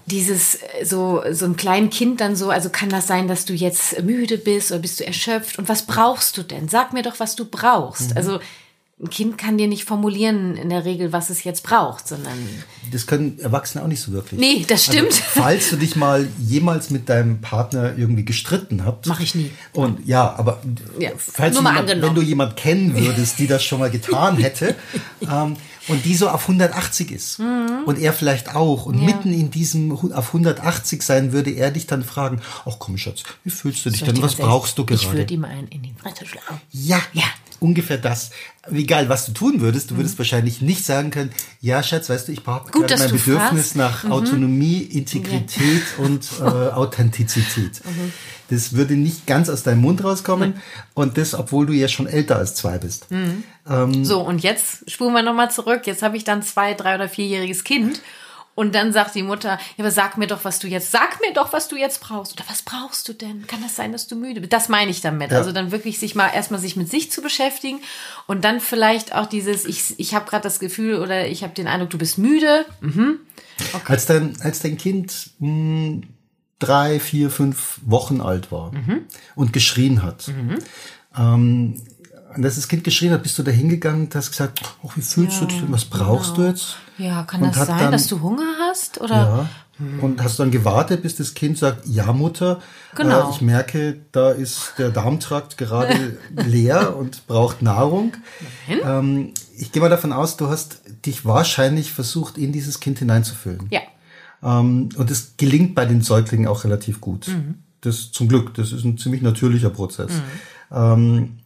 [0.05, 3.53] dieses äh, so so ein kleines Kind dann so, also kann das sein, dass du
[3.53, 6.67] jetzt müde bist oder bist du erschöpft und was brauchst du denn?
[6.69, 8.15] Sag mir doch, was du brauchst.
[8.15, 8.39] Also
[8.97, 12.33] ein Kind kann dir nicht formulieren in der Regel, was es jetzt braucht, sondern
[12.93, 14.39] Das können Erwachsene auch nicht so wirklich.
[14.39, 15.07] Nee, das stimmt.
[15.07, 19.07] Also, falls du dich mal jemals mit deinem Partner irgendwie gestritten habt.
[19.07, 19.51] Mach ich nie.
[19.73, 20.61] Und ja, aber
[20.97, 24.75] Ja, falls du jemand, wenn du jemand kennen würdest, die das schon mal getan hätte,
[25.29, 27.83] ähm, und die so auf 180 ist Mhm.
[27.85, 32.03] und er vielleicht auch und mitten in diesem auf 180 sein würde er dich dann
[32.03, 34.21] fragen, ach komm Schatz, wie fühlst du dich ich denn?
[34.21, 35.17] Was brauchst du Ich gerade?
[35.19, 36.61] würde ihm einen in die Fresse schlagen.
[36.71, 37.23] Ja, Ja.
[37.59, 38.31] Ungefähr das.
[38.71, 41.31] Egal, was du tun würdest, du würdest wahrscheinlich nicht sagen können,
[41.61, 42.71] ja, Schatz, weißt du, ich brauche Mhm.
[42.71, 43.75] Gerade mein Bedürfnis fragst.
[43.75, 46.43] nach Autonomie, Integrität und äh,
[46.73, 47.81] Authentizität.
[47.85, 48.11] Mhm.
[48.49, 50.55] Das würde nicht ganz aus deinem Mund rauskommen
[50.93, 53.09] und das, obwohl du ja schon älter als zwei bist.
[53.11, 53.43] Mhm.
[53.69, 55.81] Ähm, So, und jetzt spulen wir nochmal zurück.
[55.85, 58.01] Jetzt habe ich dann zwei, drei oder vierjähriges Kind.
[58.55, 61.33] Und dann sagt die Mutter, ja, aber sag mir doch, was du jetzt, sag mir
[61.33, 62.31] doch, was du jetzt brauchst.
[62.33, 63.45] Oder was brauchst du denn?
[63.47, 64.53] Kann das sein, dass du müde bist?
[64.53, 65.31] Das meine ich damit.
[65.31, 65.37] Ja.
[65.39, 67.79] Also dann wirklich sich mal erstmal sich mit sich zu beschäftigen
[68.27, 71.67] und dann vielleicht auch dieses, ich, ich habe gerade das Gefühl oder ich habe den
[71.67, 72.65] Eindruck, du bist müde.
[73.85, 76.03] Als dein, als dein Kind mh,
[76.59, 79.01] drei, vier, fünf Wochen alt war Mhm.
[79.35, 80.29] und geschrien hat,
[81.17, 81.81] ähm,
[82.35, 85.01] und als das Kind geschrien hat, bist du da hingegangen und hast gesagt, oh, wie
[85.01, 85.71] fühlst du dich denn?
[85.71, 86.77] Was brauchst du jetzt?
[86.97, 89.01] Ja, kann das sein, dann- dass du Hunger hast?
[89.01, 89.49] Oder Ja.
[90.01, 92.61] Und hast dann gewartet, bis das Kind sagt, ja Mutter,
[92.95, 93.27] Genau.
[93.27, 98.13] äh, ich merke, da ist der Darmtrakt gerade leer und braucht Nahrung.
[98.69, 103.67] Ähm, ich gehe mal davon aus, du hast dich wahrscheinlich versucht, in dieses Kind hineinzufühlen.
[103.69, 103.81] ja.
[104.43, 107.27] Ähm, und das gelingt bei den Säuglingen auch relativ gut.
[107.81, 110.11] Das zum Glück, das ist ein ziemlich natürlicher Prozess.
[110.71, 111.39] Ähm,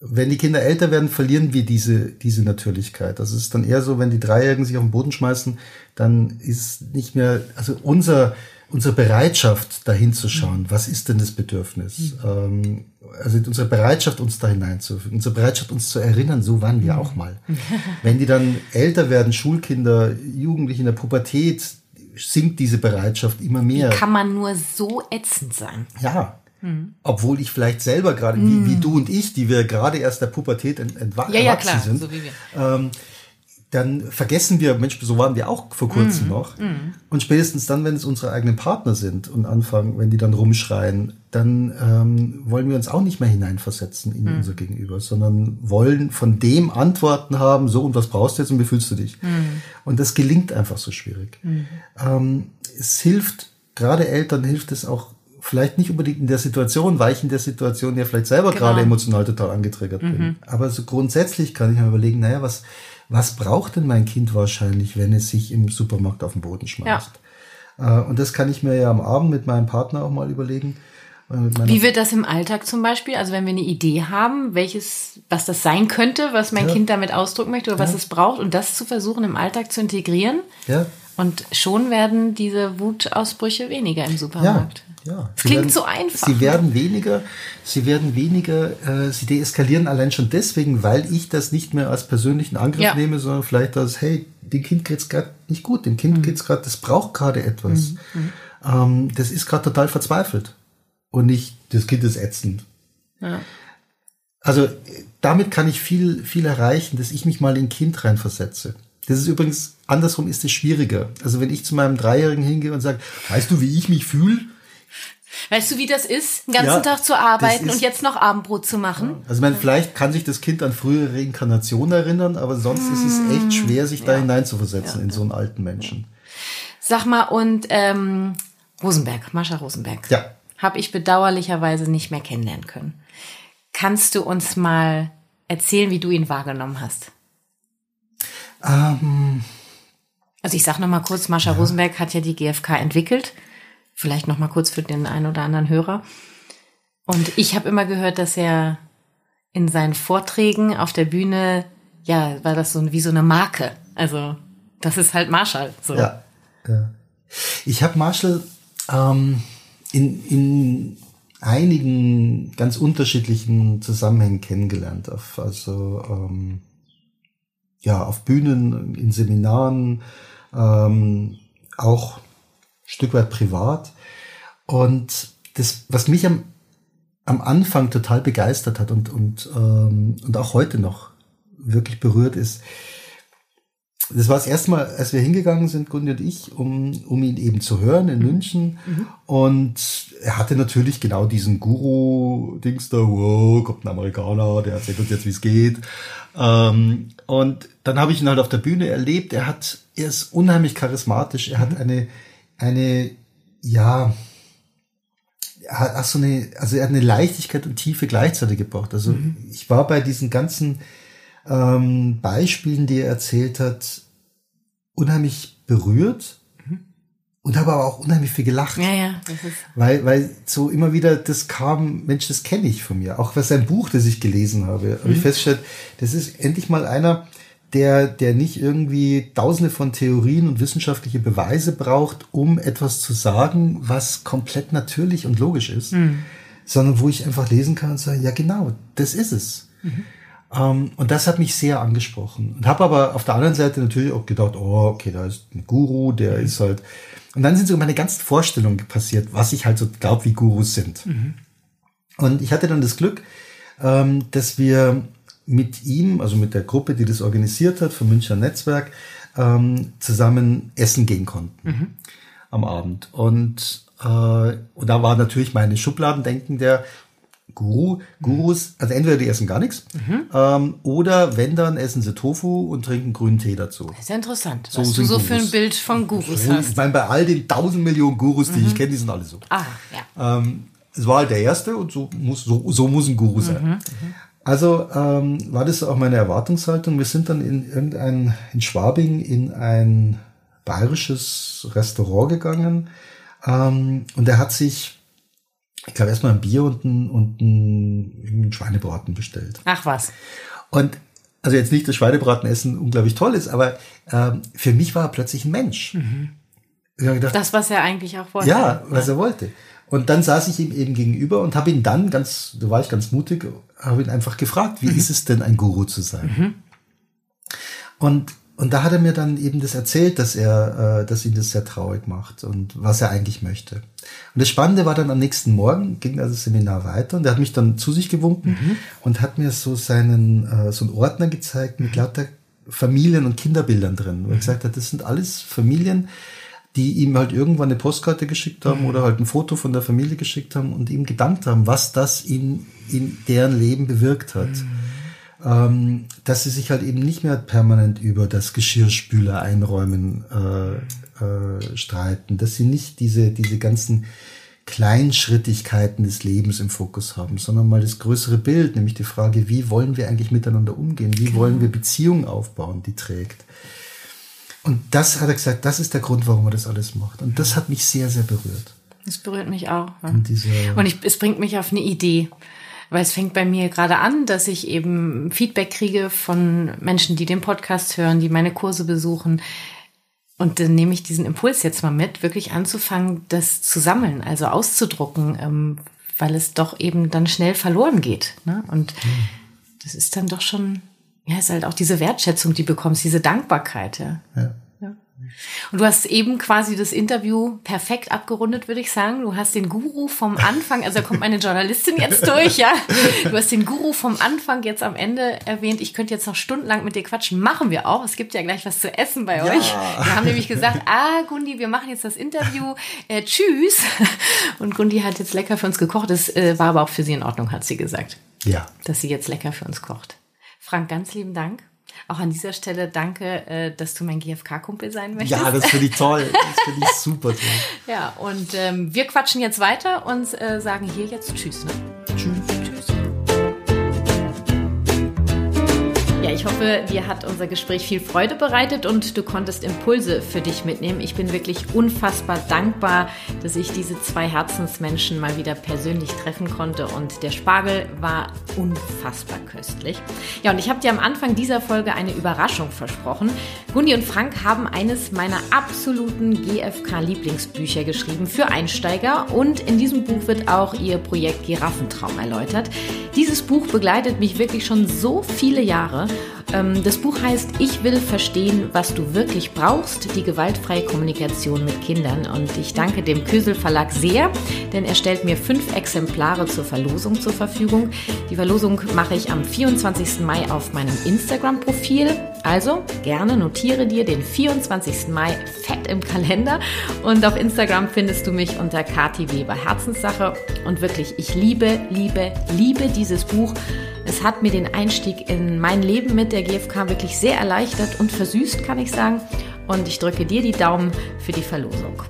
[0.00, 3.18] wenn die Kinder älter werden, verlieren wir diese, diese Natürlichkeit.
[3.18, 5.58] Das ist dann eher so, wenn die Dreijährigen sich auf den Boden schmeißen,
[5.94, 8.36] dann ist nicht mehr, also unser,
[8.70, 12.14] unsere Bereitschaft, dahin zu schauen, was ist denn das Bedürfnis?
[12.24, 12.84] Ähm,
[13.24, 17.16] also unsere Bereitschaft, uns da hineinzufügen, unsere Bereitschaft, uns zu erinnern, so waren wir auch
[17.16, 17.40] mal.
[18.02, 21.64] Wenn die dann älter werden, Schulkinder, Jugendliche in der Pubertät,
[22.16, 23.90] sinkt diese Bereitschaft immer mehr.
[23.90, 25.86] Kann man nur so ätzend sein.
[26.00, 26.38] Ja.
[26.60, 26.94] Mhm.
[27.02, 30.26] Obwohl ich vielleicht selber gerade, wie, wie du und ich, die wir gerade erst der
[30.26, 32.08] Pubertät ent, entwa Ja, ja, klar, sind, so.
[32.56, 32.90] Ähm,
[33.70, 36.28] dann vergessen wir, Mensch, so waren wir auch vor kurzem Mhm.
[36.30, 36.54] noch.
[37.10, 41.12] Und spätestens dann, wenn es unsere eigenen Partner sind und anfangen, wenn die dann rumschreien,
[41.30, 44.36] dann ähm, wollen wir uns auch nicht mehr hineinversetzen in Mhm.
[44.38, 48.58] unser Gegenüber, sondern wollen von dem Antworten haben, so und was brauchst du jetzt und
[48.58, 49.22] wie fühlst du dich?
[49.22, 49.60] Mhm.
[49.84, 51.38] Und das gelingt einfach so schwierig.
[52.02, 52.44] Ähm,
[52.78, 55.08] es hilft, gerade Eltern hilft es auch
[55.48, 58.60] vielleicht nicht unbedingt in der Situation, weil ich in der Situation ja vielleicht selber Genau.
[58.66, 60.36] gerade emotional total angetriggert bin.
[60.46, 62.62] Aber so grundsätzlich kann ich mir überlegen, naja, was,
[63.08, 67.10] was braucht denn mein Kind wahrscheinlich, wenn es sich im Supermarkt auf den Boden schmeißt?
[67.78, 70.76] Äh, und das kann ich mir ja am Abend mit meinem Partner auch mal überlegen.
[71.30, 71.34] äh,
[71.66, 73.14] Wie wird das im Alltag zum Beispiel?
[73.16, 76.74] Also wenn wir eine Idee haben, welches, was das sein könnte, was mein Ja.
[76.74, 79.80] Kind damit ausdrücken möchte oder was es braucht und das zu versuchen im Alltag zu
[79.80, 80.40] integrieren.
[80.66, 80.84] ja,
[81.18, 84.82] Und schon werden diese Wutausbrüche weniger im Ja, Supermarkt.
[85.04, 85.28] ja.
[85.36, 86.26] Es Sie klingt so einfach.
[86.28, 87.22] Sie werden weniger,
[87.64, 92.06] sie werden weniger, äh, sie deeskalieren allein schon deswegen, weil ich das nicht mehr als
[92.06, 92.94] persönlichen Angriff Ja.
[92.94, 95.98] nehme, sondern vielleicht als, hey, dem Kind geht's gerade nicht gut, dem Mhm.
[95.98, 97.94] Kind geht's gerade, das braucht gerade etwas.
[98.64, 100.54] Ähm, das ist gerade total verzweifelt.
[101.10, 102.64] Und nicht, das Kind ist ätzend.
[103.20, 103.40] Ja.
[104.40, 104.70] Also äh,
[105.20, 108.76] damit kann ich viel, viel erreichen, dass ich mich mal in ein Kind reinversetze.
[109.08, 111.08] Das ist übrigens, andersrum ist es schwieriger.
[111.24, 114.38] Also wenn ich zu meinem Dreijährigen hingehe und sage, weißt du, wie ich mich fühle?
[115.48, 118.66] Weißt du, wie das ist, den ganzen Ja, Tag zu arbeiten und jetzt noch Abendbrot
[118.66, 119.22] zu machen?
[119.22, 123.04] Also ich meine, vielleicht kann sich das Kind an frühere Reinkarnationen erinnern, aber sonst ist
[123.04, 126.06] es echt schwer, sich da hineinzuversetzen in so einen alten Menschen.
[126.80, 128.34] Sag mal, und ähm,
[128.82, 130.10] Rosenberg, Mascha Rosenberg.
[130.10, 130.32] Ja.
[130.58, 132.94] Habe ich bedauerlicherweise nicht mehr kennenlernen können.
[133.72, 135.10] Kannst du uns mal
[135.46, 137.12] erzählen, wie du ihn wahrgenommen hast?
[138.64, 139.42] Ähm,
[140.42, 143.32] Also ich sage noch mal kurz, Mascha Rosenberg hat ja die GfK entwickelt.
[143.94, 146.02] Vielleicht noch mal kurz für den einen oder anderen Hörer.
[147.04, 148.78] Und ich habe immer gehört, dass er
[149.52, 151.64] in seinen Vorträgen auf der Bühne,
[152.04, 153.72] ja, war das so wie so eine Marke.
[153.94, 154.36] Also
[154.80, 155.74] das ist halt Marshall.
[155.82, 155.94] So.
[155.94, 156.22] Ja.
[156.68, 156.90] ja.
[157.64, 158.42] Ich habe Marshall
[158.90, 159.42] ähm,
[159.92, 160.96] in, in
[161.40, 165.10] einigen ganz unterschiedlichen Zusammenhängen kennengelernt.
[165.10, 166.60] Auf, also ähm,
[167.80, 170.02] ja, auf Bühnen, in Seminaren,
[170.54, 171.38] ähm,
[171.76, 172.20] auch
[172.84, 173.92] Stück weit privat.
[174.66, 176.44] Und das, was mich am,
[177.24, 181.10] am Anfang total begeistert hat und, und, ähm, und auch heute noch
[181.58, 182.62] wirklich berührt ist,
[184.10, 187.36] das war das erste Mal, als wir hingegangen sind, Gundi und ich, um, um ihn
[187.36, 188.78] eben zu hören in München.
[189.26, 189.74] Und
[190.22, 195.26] er hatte natürlich genau diesen Guru-Dings da, wow, kommt ein Amerikaner, der erzählt uns jetzt,
[195.26, 195.78] wie es geht.
[196.36, 199.32] Ähm, und dann habe ich ihn halt auf der Bühne erlebt.
[199.32, 201.48] Er hat, er ist unheimlich charismatisch.
[201.48, 202.08] Er hat eine,
[202.56, 203.10] eine,
[203.60, 204.14] ja,
[205.64, 208.94] er hat so eine, also er hat eine Leichtigkeit und Tiefe gleichzeitig gebraucht.
[208.94, 209.14] Also
[209.50, 210.78] ich war bei diesen ganzen
[211.48, 214.02] ähm, Beispielen, die er erzählt hat,
[214.94, 216.38] unheimlich berührt
[217.48, 218.76] und habe aber auch unheimlich viel gelacht.
[218.76, 219.20] ja, ja.
[219.74, 223.18] Weil, weil so immer wieder das kam, Mensch, das kenne ich von mir.
[223.18, 225.60] Auch was sein Buch, das ich gelesen habe, habe ich festgestellt,
[225.98, 227.26] das ist endlich mal einer,
[227.72, 233.78] der, der nicht irgendwie tausende von Theorien und wissenschaftliche Beweise braucht, um etwas zu sagen,
[233.80, 235.94] was komplett natürlich und logisch ist,
[236.66, 239.68] sondern wo ich einfach lesen kann und sagen, ja genau, das ist es.
[240.54, 242.54] Ähm, und das hat mich sehr angesprochen.
[242.56, 245.66] Und habe aber auf der anderen Seite natürlich auch gedacht, oh, okay, da ist ein
[245.66, 246.82] Guru, der ist halt.
[247.34, 250.74] Und dann sind so meine ganzen Vorstellungen passiert, was ich halt so glaube, wie Gurus
[250.74, 251.04] sind.
[252.16, 253.22] Und ich hatte dann das Glück,
[253.80, 255.04] ähm, dass wir
[255.46, 258.90] mit ihm, also mit der Gruppe, die das organisiert hat, vom Münchner Netzwerk,
[259.36, 261.96] ähm, zusammen essen gehen konnten
[262.50, 263.08] am Abend.
[263.12, 266.84] Und, äh, und da war natürlich meine Schubladendenken der
[267.54, 269.84] Guru, Gurus, also entweder die essen gar nichts,
[270.32, 273.86] ähm, oder wenn dann essen sie Tofu und trinken grünen Tee dazu.
[273.86, 275.50] das ist ja interessant, So was du so für ein Gurus.
[275.50, 276.76] Bild von Gurus Ich hast.
[276.76, 279.40] meine, bei all den tausend Millionen Gurus, die ich kenne, die sind alle so.
[279.48, 279.64] Ah,
[280.16, 280.38] ja.
[280.38, 283.78] Ähm, es war halt der erste und so muss, so, so muss ein Guru sein.
[284.44, 286.96] Also ähm, war das auch meine Erwartungshaltung.
[286.98, 290.18] Wir sind dann in irgendein, in Schwabing in ein
[290.64, 292.88] bayerisches Restaurant gegangen
[293.46, 294.97] ähm, und er hat sich,
[295.88, 299.60] ich glaube, erstmal ein Bier und ein, und ein, einen Schweinebraten bestellt.
[299.64, 300.12] Ach was.
[300.70, 300.96] Und
[301.42, 303.78] also jetzt nicht, dass Schweinebratenessen unglaublich toll ist, aber
[304.10, 305.96] ähm, für mich war er plötzlich ein Mensch.
[307.00, 308.48] Habe gedacht, Das, was er eigentlich auch wollte.
[308.48, 309.50] ja, was er wollte.
[309.86, 312.88] Und dann saß ich ihm eben gegenüber und habe ihn dann ganz, da war ich
[312.90, 313.46] ganz mutig,
[313.78, 316.54] habe ihn einfach gefragt, wie ist es denn, ein Guru zu sein?
[317.98, 321.34] Und, und da hat er mir dann eben das erzählt, dass er, äh, dass ihn
[321.34, 323.76] das sehr traurig macht und was er eigentlich möchte.
[323.76, 323.82] Und
[324.34, 327.38] das Spannende war dann am nächsten Morgen, ging also das Seminar weiter und er hat
[327.38, 331.78] mich dann zu sich gewunken und hat mir so seinen, äh, so einen Ordner gezeigt
[331.78, 332.26] mit lauter
[332.68, 336.08] Familien- und Kinderbildern drin, wo er gesagt hat, das sind alles Familien,
[336.74, 340.16] die ihm halt irgendwann eine Postkarte geschickt haben oder halt ein Foto von der Familie
[340.16, 344.50] geschickt haben und ihm gedankt haben, was das in, in deren Leben bewirkt hat.
[345.44, 351.76] Ähm, dass sie sich halt eben nicht mehr permanent über das Geschirrspüler einräumen äh, äh,
[351.76, 354.06] streiten, dass sie nicht diese, diese ganzen
[354.66, 359.70] Kleinschrittigkeiten des Lebens im Fokus haben, sondern mal das größere Bild, nämlich die Frage, wie
[359.70, 363.44] wollen wir eigentlich miteinander umgehen, wie wollen wir Beziehungen aufbauen, die trägt.
[364.64, 367.22] Und das hat er gesagt, das ist der Grund, warum er das alles macht.
[367.22, 368.74] Und das hat mich sehr, sehr berührt.
[369.06, 369.90] Das berührt mich auch.
[370.02, 370.10] Ja.
[370.10, 372.28] Und diese, Und ich, es bringt mich auf eine Idee.
[372.90, 377.26] Weil es fängt bei mir gerade an, dass ich eben Feedback kriege von Menschen, die
[377.26, 379.42] den Podcast hören, die meine Kurse besuchen.
[380.38, 384.46] Und dann nehme ich diesen Impuls jetzt mal mit, wirklich anzufangen, das zu sammeln, also
[384.46, 385.78] auszudrucken, ähm,
[386.16, 388.34] weil es doch eben dann schnell verloren geht.
[388.44, 388.64] Ne?
[388.68, 388.94] Und
[389.82, 390.80] das ist dann doch schon,
[391.26, 394.20] ja, ist halt auch diese Wertschätzung, die bekommst, diese Dankbarkeit, ja.
[394.36, 394.54] ja.
[395.72, 399.22] Und du hast eben quasi das Interview perfekt abgerundet, würde ich sagen.
[399.22, 402.72] Du hast den Guru vom Anfang, also da kommt meine Journalistin jetzt durch, ja.
[403.24, 405.80] Du hast den Guru vom Anfang jetzt am Ende erwähnt.
[405.80, 407.40] Ich könnte jetzt noch stundenlang mit dir quatschen.
[407.40, 408.04] Machen wir auch.
[408.04, 409.72] Es gibt ja gleich was zu essen bei euch.
[409.72, 412.74] Wir haben nämlich gesagt, ah, Gundi, wir machen jetzt das Interview.
[413.08, 413.82] Äh, tschüss.
[414.58, 416.10] Und Gundi hat jetzt lecker für uns gekocht.
[416.10, 418.66] Das äh, war aber auch für sie in Ordnung, hat sie gesagt, ja.
[418.84, 420.16] dass sie jetzt lecker für uns kocht.
[420.60, 421.62] Frank, ganz lieben Dank.
[422.06, 425.42] Auch an dieser Stelle danke, äh, dass du mein GFK-Kumpel sein möchtest.
[425.42, 426.28] Ja, das finde ich toll.
[426.32, 427.38] Das finde ich super toll.
[427.86, 431.64] ja, und ähm, wir quatschen jetzt weiter und äh, sagen hier jetzt Tschüss.
[431.64, 431.72] Ne?
[432.16, 432.37] Tschüss.
[436.38, 440.64] Ich hoffe, dir hat unser Gespräch viel Freude bereitet und du konntest Impulse für dich
[440.64, 441.00] mitnehmen.
[441.00, 443.08] Ich bin wirklich unfassbar dankbar,
[443.42, 449.40] dass ich diese zwei Herzensmenschen mal wieder persönlich treffen konnte und der Spargel war unfassbar
[449.50, 450.00] köstlich.
[450.44, 453.30] Ja, und ich habe dir am Anfang dieser Folge eine Überraschung versprochen.
[453.74, 460.28] Gundi und Frank haben eines meiner absoluten GFK-Lieblingsbücher geschrieben für Einsteiger und in diesem Buch
[460.28, 462.70] wird auch ihr Projekt Giraffentraum erläutert.
[463.16, 466.06] Dieses Buch begleitet mich wirklich schon so viele Jahre
[466.82, 472.26] das Buch heißt Ich will verstehen, was du wirklich brauchst, die gewaltfreie Kommunikation mit Kindern.
[472.26, 474.30] Und ich danke dem Kösel Verlag sehr,
[474.72, 477.90] denn er stellt mir fünf Exemplare zur Verlosung zur Verfügung.
[478.30, 480.20] Die Verlosung mache ich am 24.
[480.20, 482.18] Mai auf meinem Instagram-Profil.
[482.44, 485.08] Also gerne notiere dir den 24.
[485.08, 486.60] Mai fett im Kalender
[487.02, 490.32] und auf Instagram findest du mich unter Kati Weber Herzenssache
[490.64, 493.52] und wirklich, ich liebe, liebe, liebe dieses Buch.
[494.08, 498.10] Es hat mir den Einstieg in mein Leben mit der GfK wirklich sehr erleichtert und
[498.10, 499.20] versüßt, kann ich sagen.
[499.66, 502.02] Und ich drücke dir die Daumen für die Verlosung.